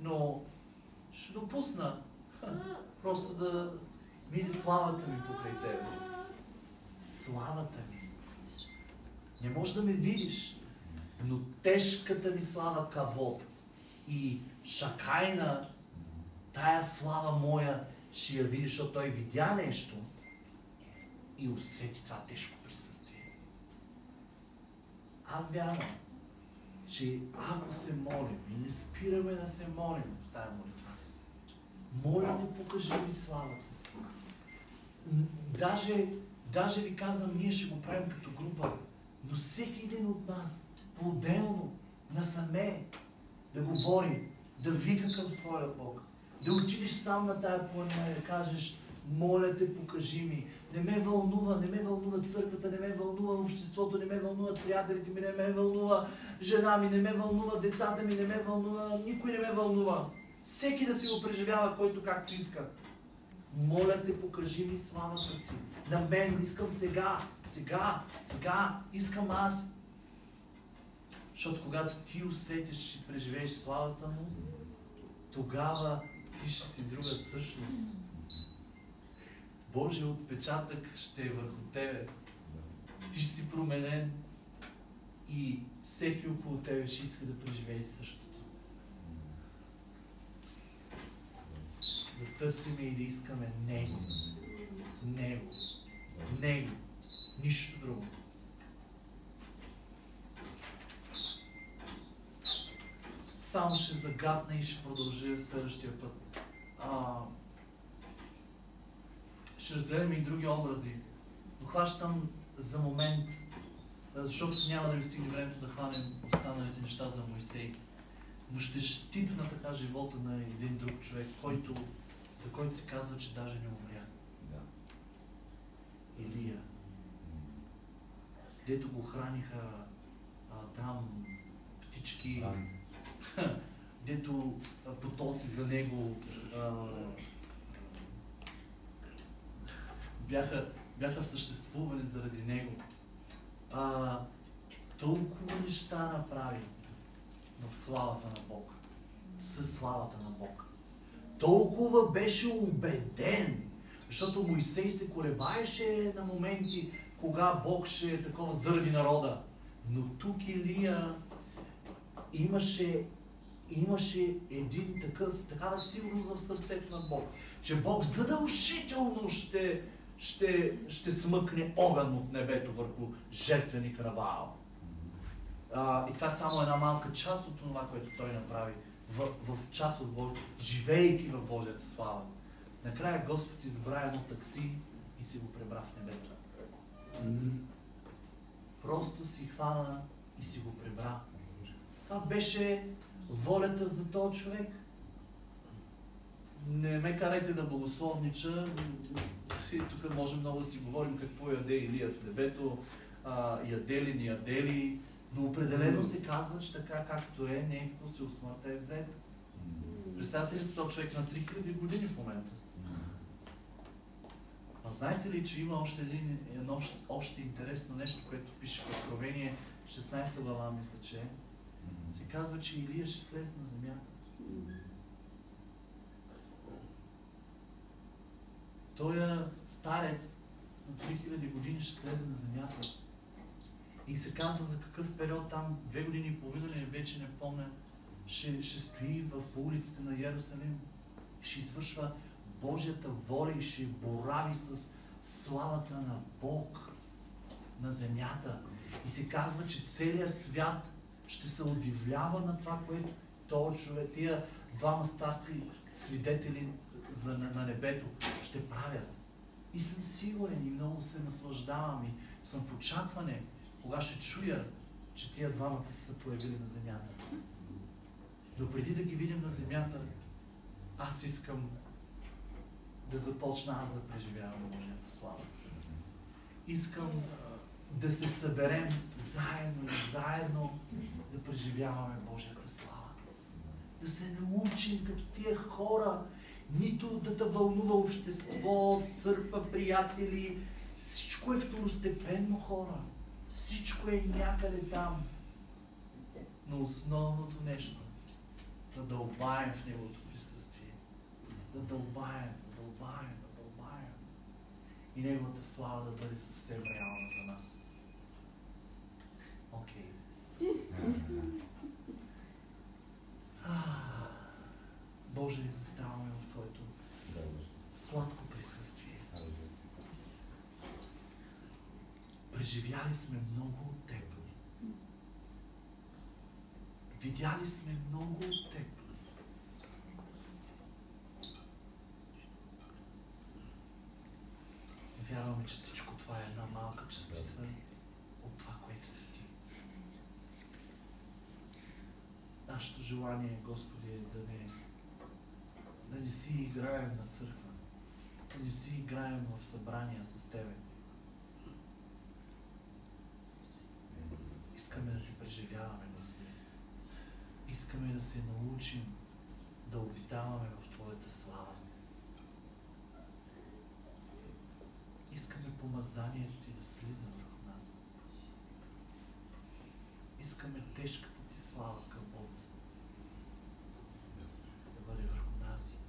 Но 0.00 0.42
ще 1.12 1.32
допусна 1.32 2.02
просто 3.02 3.34
да 3.34 3.72
мине 4.32 4.50
славата 4.50 5.10
ми 5.10 5.16
покрай 5.26 5.52
тебе. 5.52 5.86
Славата 7.02 7.78
ми. 7.90 8.10
Не 9.42 9.50
можеш 9.50 9.74
да 9.74 9.82
ме 9.82 9.92
видиш, 9.92 10.59
но 11.24 11.40
тежката 11.62 12.30
ми 12.30 12.42
слава 12.42 12.90
кавод 12.90 13.42
и 14.08 14.40
шакайна, 14.64 15.68
тая 16.52 16.84
слава 16.84 17.38
моя 17.38 17.84
ще 18.12 18.36
я 18.36 18.44
видиш, 18.44 18.70
защото 18.70 18.92
той 18.92 19.08
видя 19.08 19.54
нещо 19.54 19.96
и 21.38 21.48
усети 21.48 22.04
това 22.04 22.22
тежко 22.28 22.58
присъствие. 22.64 23.38
Аз 25.26 25.50
вярвам, 25.50 25.88
че 26.86 27.20
ако 27.38 27.74
се 27.74 27.92
молим 27.92 28.38
и 28.50 28.62
не 28.62 28.70
спираме 28.70 29.32
да 29.32 29.48
се 29.48 29.68
молим 29.68 30.16
с 30.22 30.28
тази 30.28 30.50
молитва, 30.50 30.90
моля 32.04 32.38
те, 32.38 32.62
покажи 32.62 32.92
ми 33.06 33.10
славата 33.10 33.76
си. 33.76 33.88
Даже, 35.58 36.06
даже 36.52 36.80
ви 36.80 36.96
казвам, 36.96 37.38
ние 37.38 37.50
ще 37.50 37.74
го 37.74 37.82
правим 37.82 38.10
като 38.10 38.30
група, 38.30 38.72
но 39.28 39.34
всеки 39.34 39.84
един 39.84 40.06
от 40.06 40.28
нас, 40.28 40.69
по-отделно, 41.00 41.72
насаме, 42.14 42.84
да 43.54 43.62
говори, 43.62 44.28
да 44.58 44.70
вика 44.70 45.12
към 45.12 45.28
своя 45.28 45.68
Бог, 45.78 46.02
да 46.44 46.52
отидеш 46.52 46.90
сам 46.90 47.26
на 47.26 47.40
тая 47.40 47.68
планина 47.68 48.10
и 48.10 48.14
да 48.14 48.26
кажеш, 48.26 48.80
моля 49.12 49.56
те, 49.56 49.74
покажи 49.74 50.22
ми. 50.22 50.46
Не 50.74 50.82
ме 50.82 51.00
вълнува, 51.00 51.56
не 51.56 51.66
ме 51.66 51.82
вълнува 51.82 52.22
църквата, 52.22 52.70
не 52.70 52.78
ме 52.78 52.94
вълнува 52.94 53.34
обществото, 53.34 53.98
не 53.98 54.04
ме 54.04 54.18
вълнуват 54.18 54.62
приятелите 54.64 55.10
ми, 55.10 55.20
не 55.20 55.32
ме 55.32 55.52
вълнува 55.52 56.08
жена 56.42 56.78
ми, 56.78 56.90
не 56.90 57.02
ме 57.02 57.12
вълнува 57.12 57.60
децата 57.60 58.02
ми, 58.02 58.14
не 58.14 58.26
ме 58.26 58.42
вълнува, 58.46 58.98
никой 59.06 59.32
не 59.32 59.38
ме 59.38 59.52
вълнува. 59.52 60.08
Всеки 60.42 60.86
да 60.86 60.94
си 60.94 61.08
го 61.08 61.22
преживява, 61.22 61.76
който 61.76 62.02
както 62.02 62.34
иска. 62.34 62.68
Моля 63.56 64.02
те, 64.06 64.20
покажи 64.20 64.66
ми 64.66 64.76
славата 64.76 65.36
си. 65.36 65.54
На 65.90 66.00
мен 66.10 66.40
искам 66.42 66.70
сега, 66.70 67.18
сега, 67.44 68.02
сега, 68.20 68.80
искам 68.92 69.30
аз. 69.30 69.72
Защото 71.40 71.64
когато 71.64 71.94
ти 71.94 72.24
усетиш 72.24 72.94
и 72.94 73.02
преживееш 73.02 73.50
славата 73.50 74.06
му, 74.06 74.26
тогава 75.32 76.02
ти 76.42 76.50
ще 76.50 76.66
си 76.66 76.82
друга 76.82 77.08
същност. 77.08 77.88
Божия 79.72 80.06
отпечатък 80.06 80.96
ще 80.96 81.22
е 81.22 81.32
върху 81.32 81.56
тебе. 81.72 82.06
Ти 83.12 83.20
ще 83.20 83.30
си 83.30 83.50
променен 83.50 84.12
и 85.28 85.60
всеки 85.82 86.28
около 86.28 86.58
тебе 86.58 86.86
ще 86.86 87.04
иска 87.04 87.26
да 87.26 87.38
преживее 87.38 87.82
същото. 87.82 88.44
Да 92.18 92.38
търсиме 92.38 92.82
и 92.82 92.96
да 92.96 93.02
искаме 93.02 93.52
Него. 93.66 93.98
Него. 95.04 95.50
Него. 96.40 96.70
Нищо 97.42 97.80
друго. 97.80 98.06
Само 103.50 103.74
ще 103.74 103.94
загадна 103.94 104.54
и 104.54 104.62
ще 104.62 104.82
продължа 104.82 105.44
следващия 105.50 106.00
път. 106.00 106.40
А, 106.80 107.18
ще 109.58 109.74
разгледаме 109.74 110.14
и 110.14 110.20
други 110.20 110.46
образи. 110.46 110.96
Но 111.60 111.66
хващам 111.66 112.28
за 112.58 112.78
момент, 112.78 113.30
защото 114.14 114.56
няма 114.68 114.88
да 114.88 114.94
ви 114.94 115.02
стигне 115.02 115.28
времето 115.28 115.60
да 115.60 115.68
хванем 115.68 116.12
останалите 116.24 116.80
неща 116.80 117.08
за 117.08 117.22
Моисей. 117.22 117.74
Но 118.52 118.58
ще 118.58 118.80
щипна 118.80 119.48
така 119.48 119.74
живота 119.74 120.16
на 120.16 120.36
един 120.36 120.78
друг 120.78 121.00
човек, 121.00 121.26
който, 121.42 121.74
за 122.42 122.52
който 122.52 122.76
се 122.76 122.86
казва, 122.86 123.16
че 123.16 123.34
даже 123.34 123.54
не 123.54 123.68
умря. 123.68 124.04
Да. 124.42 124.60
Илия. 126.22 126.60
Дето 128.66 128.88
го 128.88 129.02
храниха 129.02 129.70
а, 130.50 130.54
там 130.76 131.24
птички, 131.80 132.42
А, 132.44 132.79
дето 134.06 134.54
потоци 135.00 135.46
за 135.46 135.66
него 135.66 136.16
а, 136.56 136.70
бяха, 140.28 140.68
бяха 140.98 141.24
съществували 141.24 142.04
заради 142.04 142.42
него. 142.42 142.72
А, 143.72 144.20
толкова 144.98 145.60
неща 145.64 145.98
направи 145.98 146.60
в 147.68 147.74
славата 147.74 148.26
на 148.26 148.42
Бог. 148.48 148.72
Със 149.42 149.74
славата 149.74 150.16
на 150.24 150.30
Бог. 150.30 150.66
Толкова 151.38 152.10
беше 152.10 152.48
убеден, 152.48 153.70
защото 154.08 154.42
Моисей 154.42 154.90
се 154.90 155.10
колебаеше 155.10 156.12
на 156.16 156.24
моменти, 156.24 156.90
кога 157.20 157.54
Бог 157.64 157.86
ще 157.86 158.10
е 158.10 158.22
такова 158.22 158.52
заради 158.52 158.90
народа. 158.90 159.42
Но 159.90 160.02
тук 160.02 160.48
Илия 160.48 161.14
имаше, 162.32 163.04
имаше 163.70 164.36
един 164.50 165.00
такъв, 165.00 165.34
такава 165.48 165.78
сигурност 165.78 166.34
в 166.34 166.40
сърцето 166.40 166.92
на 166.92 167.08
Бог, 167.08 167.28
че 167.62 167.76
Бог 167.76 168.04
задължително 168.04 169.28
ще, 169.28 169.82
ще, 170.16 170.78
ще 170.88 171.10
смъкне 171.10 171.74
огън 171.76 172.14
от 172.14 172.32
небето 172.32 172.72
върху 172.72 173.08
жертвеника 173.32 174.02
на 174.02 174.10
Ваал. 174.10 174.56
А, 175.74 176.10
и 176.10 176.12
това 176.12 176.26
е 176.26 176.30
само 176.30 176.60
една 176.60 176.76
малка 176.76 177.12
част 177.12 177.48
от 177.48 177.58
това, 177.58 177.88
което 177.90 178.08
той 178.18 178.32
направи 178.32 178.72
в, 179.08 179.28
в 179.46 179.70
част 179.70 180.00
от 180.00 180.12
Бог, 180.12 180.36
живеейки 180.60 181.28
в 181.28 181.40
Божията 181.40 181.84
слава. 181.84 182.20
Накрая 182.84 183.24
Господ 183.26 183.64
избра 183.64 184.00
едно 184.00 184.22
такси 184.22 184.70
и 185.20 185.24
си 185.24 185.38
го 185.38 185.46
пребра 185.46 185.82
в 185.82 185.96
небето. 185.96 186.30
Просто 188.82 189.26
си 189.26 189.46
хвана 189.46 190.02
и 190.40 190.44
си 190.44 190.58
го 190.58 190.76
пребра. 190.76 191.20
Това 192.04 192.20
беше 192.20 192.88
волята 193.30 193.88
за 193.88 194.10
този 194.10 194.42
човек. 194.42 194.68
Не 196.66 196.98
ме 196.98 197.16
карайте 197.16 197.54
да 197.54 197.62
благословнича. 197.62 198.66
И 199.72 199.78
тук 199.78 200.14
можем 200.14 200.40
много 200.40 200.58
да 200.58 200.64
си 200.64 200.78
говорим 200.78 201.18
какво 201.18 201.50
яде 201.50 201.74
Илия 201.74 202.10
в 202.10 202.26
небето, 202.26 202.78
а, 203.24 203.60
яде 203.68 204.02
ли, 204.02 204.14
не 204.14 204.24
яде 204.24 204.62
ли. 204.62 205.00
Но 205.34 205.46
определено 205.46 206.02
се 206.02 206.22
казва, 206.22 206.58
че 206.58 206.72
така 206.72 207.04
както 207.04 207.46
е, 207.46 207.66
не 207.68 207.76
е 207.76 207.90
вкусил 207.96 208.28
смъртта 208.28 208.72
е 208.72 208.76
взет. 208.76 209.06
Представете 210.16 210.54
ли 210.54 210.58
си 210.58 210.74
този 210.74 210.96
човек 210.96 211.14
на 211.14 211.24
3000 211.24 211.78
години 211.78 212.08
в 212.08 212.18
момента? 212.18 212.52
А 214.84 214.90
знаете 214.90 215.30
ли, 215.30 215.44
че 215.44 215.60
има 215.60 215.74
още 215.74 216.02
един, 216.02 216.38
едно 216.54 216.80
още 217.10 217.40
интересно 217.40 217.96
нещо, 217.96 218.18
което 218.30 218.52
пише 218.60 218.82
в 218.82 218.90
Откровение 218.90 219.54
16 219.88 220.44
глава, 220.44 220.70
мисля, 220.70 221.00
че 221.02 221.16
е. 221.16 221.24
Се 222.12 222.28
казва, 222.28 222.60
че 222.60 222.80
Илия 222.80 223.06
ще 223.06 223.24
слезе 223.24 223.58
на 223.60 223.66
земята. 223.66 224.10
Той 228.96 229.46
старец 229.66 230.40
на 230.88 230.94
3000 230.94 231.52
години 231.52 231.80
ще 231.80 231.94
слезе 231.94 232.26
на 232.26 232.36
земята. 232.36 232.76
И 234.08 234.16
се 234.16 234.34
казва 234.34 234.64
за 234.64 234.80
какъв 234.80 235.16
период 235.16 235.48
там, 235.48 235.78
две 235.84 236.02
години 236.02 236.28
и 236.28 236.40
половина 236.40 236.68
ли, 236.68 236.84
вече 236.84 237.18
не 237.18 237.30
помня, 237.30 237.70
ще, 238.26 238.62
ще 238.62 238.80
стои 238.80 239.22
в 239.22 239.42
улиците 239.56 240.02
на 240.02 240.14
Иерусалим, 240.14 240.80
ще 241.40 241.58
извършва 241.58 242.12
Божията 242.60 243.08
воля 243.08 243.52
и 243.58 243.62
ще 243.62 243.86
борави 243.86 244.54
с 244.54 244.94
славата 245.22 245.94
на 245.94 246.20
Бог 246.40 246.92
на 247.80 247.90
земята. 247.90 248.62
И 249.06 249.08
се 249.08 249.28
казва, 249.28 249.66
че 249.66 249.86
целият 249.86 250.34
свят 250.34 250.92
ще 251.30 251.48
се 251.48 251.62
удивлява 251.62 252.40
на 252.40 252.58
това, 252.58 252.80
което 252.86 253.08
този 253.48 253.84
човек, 253.84 254.10
тия 254.14 254.46
двама 254.74 255.04
старци, 255.04 255.62
свидетели 255.94 256.72
за, 257.12 257.38
на, 257.38 257.50
на 257.50 257.66
небето, 257.66 258.06
ще 258.42 258.68
правят. 258.68 259.08
И 259.74 259.80
съм 259.80 260.02
сигурен 260.02 260.66
и 260.66 260.70
много 260.70 261.02
се 261.02 261.22
наслаждавам 261.22 262.06
и 262.06 262.46
съм 262.46 262.60
в 262.64 262.74
очакване, 262.74 263.42
кога 263.82 264.00
ще 264.00 264.20
чуя, 264.20 264.64
че 265.14 265.32
тия 265.32 265.52
двамата 265.52 265.84
са 265.90 265.92
се 265.92 266.18
появили 266.18 266.58
на 266.58 266.68
земята. 266.68 267.10
Но 268.58 268.70
преди 268.70 268.94
да 268.94 269.02
ги 269.02 269.14
видим 269.14 269.42
на 269.42 269.50
земята, 269.50 270.00
аз 270.98 271.22
искам 271.22 271.70
да 273.10 273.18
започна 273.18 273.78
аз 273.82 273.94
да 273.94 274.00
преживявам 274.00 274.70
Божията 274.72 275.08
слава. 275.08 275.42
Искам 276.66 277.10
да 277.92 278.10
се 278.10 278.28
съберем 278.28 278.88
заедно 279.16 279.84
и 279.84 280.10
заедно 280.10 280.78
да 281.32 281.42
преживяваме 281.42 282.16
Божията 282.32 282.68
слава. 282.68 282.96
Да 284.02 284.08
се 284.08 284.36
научим 284.40 285.04
като 285.04 285.24
тия 285.24 285.56
хора, 285.56 286.22
нито 286.78 287.18
да 287.18 287.36
те 287.36 287.44
вълнува 287.44 287.94
общество, 287.94 289.02
църква, 289.16 289.70
приятели. 289.70 290.58
Всичко 290.96 291.54
е 291.54 291.58
второстепенно 291.58 292.58
хора. 292.58 293.00
Всичко 293.48 294.08
е 294.08 294.24
някъде 294.36 294.90
там. 294.90 295.22
Но 296.68 296.82
основното 296.82 297.56
нещо 297.64 297.98
да 298.96 299.02
дълбаем 299.02 299.72
в 299.72 299.86
Неговото 299.86 300.20
присъствие. 300.30 300.94
Да 301.74 301.80
дълбаем, 301.80 302.50
да 302.66 302.82
дълбаем. 302.82 303.39
И 305.16 305.20
Неговата 305.22 305.62
слава 305.62 306.04
да 306.04 306.10
бъде 306.10 306.36
съвсем 306.36 306.82
реална 306.82 307.28
за 307.28 307.52
нас. 307.52 307.78
Окей. 309.72 310.10
Ah, 313.66 314.28
Боже, 315.28 315.62
заставаме 315.78 316.30
в 316.40 316.46
Твоето 316.46 316.80
сладко 317.92 318.44
присъствие. 318.44 319.20
Преживяли 322.52 323.14
сме 323.14 323.38
много 323.56 323.90
от 323.90 324.06
Теб. 324.06 324.34
Видяли 327.20 327.66
сме 327.66 327.96
много 328.08 328.32
от 328.32 328.72
Теб. 328.72 328.99
Вярваме, 335.30 335.64
че 335.66 335.74
всичко 335.74 336.14
това 336.14 336.38
е 336.38 336.46
една 336.50 336.66
малка 336.66 337.08
частица 337.10 337.62
от 338.42 338.58
това, 338.58 338.74
което 338.84 339.06
си 339.06 339.26
Ти. 339.32 339.40
Нашето 342.68 343.02
желание, 343.02 343.58
Господи, 343.64 344.08
е 344.08 344.18
да 344.18 344.38
не, 344.38 344.64
да 346.08 346.20
не 346.20 346.30
си 346.30 346.54
играем 346.54 347.16
на 347.16 347.26
църква, 347.26 347.70
да 348.54 348.64
не 348.64 348.70
си 348.70 348.94
играем 348.94 349.46
в 349.58 349.64
събрания 349.64 350.24
с 350.24 350.50
Тебе. 350.50 350.74
Искаме 354.76 355.12
да 355.12 355.20
Те 355.20 355.32
преживяваме, 355.32 356.06
Господи. 356.10 356.50
Искаме 357.68 358.12
да 358.12 358.20
се 358.20 358.42
научим 358.42 359.16
да 359.86 359.98
обитаваме 359.98 360.68
в 360.68 360.90
Твоята 360.90 361.30
слава. 361.30 361.89
Искаме 365.32 365.76
помазанието 365.80 366.56
Ти 366.64 366.72
да 366.72 366.82
слиза 366.82 367.26
върху 367.36 367.66
нас. 367.66 367.94
Искаме 370.40 370.84
тежката 370.94 371.40
Ти 371.48 371.60
слава 371.60 372.08
към 372.08 372.24
Бог 372.32 372.50
да 374.94 375.00
бъде 375.06 375.22
върху 375.22 375.64
нас. 375.64 376.00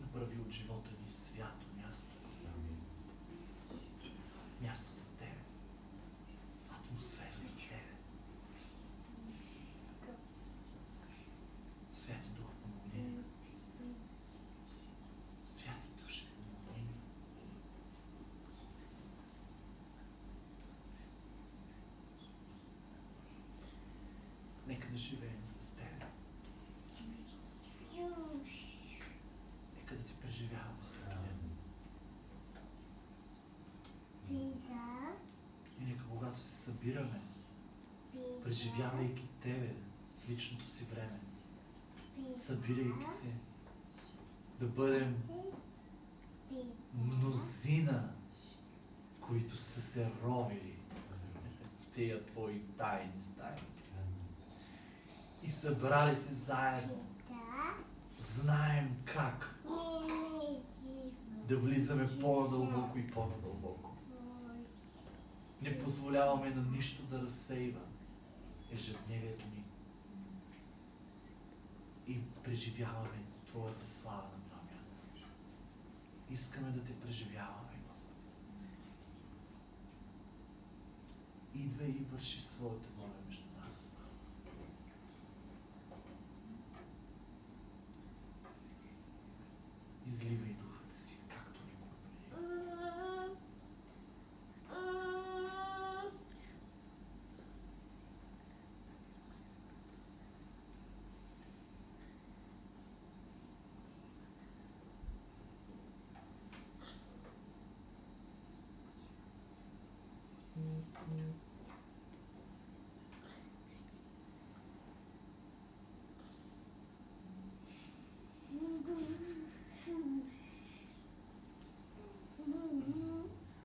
Направи 0.00 0.39
от 0.50 0.54
живота 0.56 0.90
ни 0.90 1.10
свято 1.10 1.66
място. 1.76 2.06
Място 4.60 4.94
за 4.94 5.08
Тебе. 5.18 5.38
Атмосфера 6.70 7.36
за 7.42 7.52
Тебе. 7.52 7.80
Святи 11.92 12.28
Дух, 12.36 12.46
помогни 12.62 13.02
ни. 13.02 13.24
Святи 15.44 15.88
Душе, 16.02 16.26
помогни 16.26 16.82
ни. 16.82 16.92
Нека 24.66 24.88
да 24.88 24.96
живеем 24.96 25.46
с 25.60 25.69
Преживяваме 30.40 30.82
всеки 30.82 31.08
ден. 31.08 31.52
И 35.80 35.84
нека 35.84 36.04
когато 36.10 36.38
се 36.38 36.64
събираме, 36.64 37.20
преживявайки 38.44 39.28
Тебе 39.42 39.74
в 40.18 40.28
личното 40.28 40.68
си 40.68 40.84
време, 40.84 41.20
събирайки 42.36 43.10
се, 43.10 43.34
да 44.60 44.66
бъдем 44.66 45.22
мнозина, 46.94 48.12
които 49.20 49.56
са 49.56 49.80
се 49.80 50.10
ровили 50.24 50.78
в 51.80 51.94
тия 51.94 52.26
Твои 52.26 52.60
тайни 52.78 53.20
стаи. 53.20 53.58
И 55.42 55.48
събрали 55.48 56.14
се 56.14 56.34
заедно. 56.34 57.06
Знаем 58.18 58.96
как 59.04 59.60
да 61.50 61.58
влизаме 61.58 62.18
по-надълбоко 62.20 62.98
и 62.98 63.06
по-надълбоко. 63.06 63.96
Не 65.62 65.78
позволяваме 65.78 66.50
на 66.50 66.62
нищо 66.62 67.02
да 67.02 67.22
разсейва 67.22 67.80
ежедневието 68.72 69.44
ни. 69.46 69.64
И 72.06 72.20
преживяваме 72.44 73.24
Твоята 73.46 73.86
слава 73.86 74.22
на 74.22 74.44
това 74.44 74.58
място. 74.62 75.28
Искаме 76.30 76.70
да 76.70 76.84
Те 76.84 77.00
преживяваме, 77.00 77.82
Господи. 77.88 78.30
Идва 81.54 81.84
и 81.84 82.04
върши 82.12 82.40
своята 82.40 82.88
воля 82.98 83.24
между 83.26 83.44
нас. 83.60 83.88
Изливай 90.06 90.54
Духа 90.54 90.69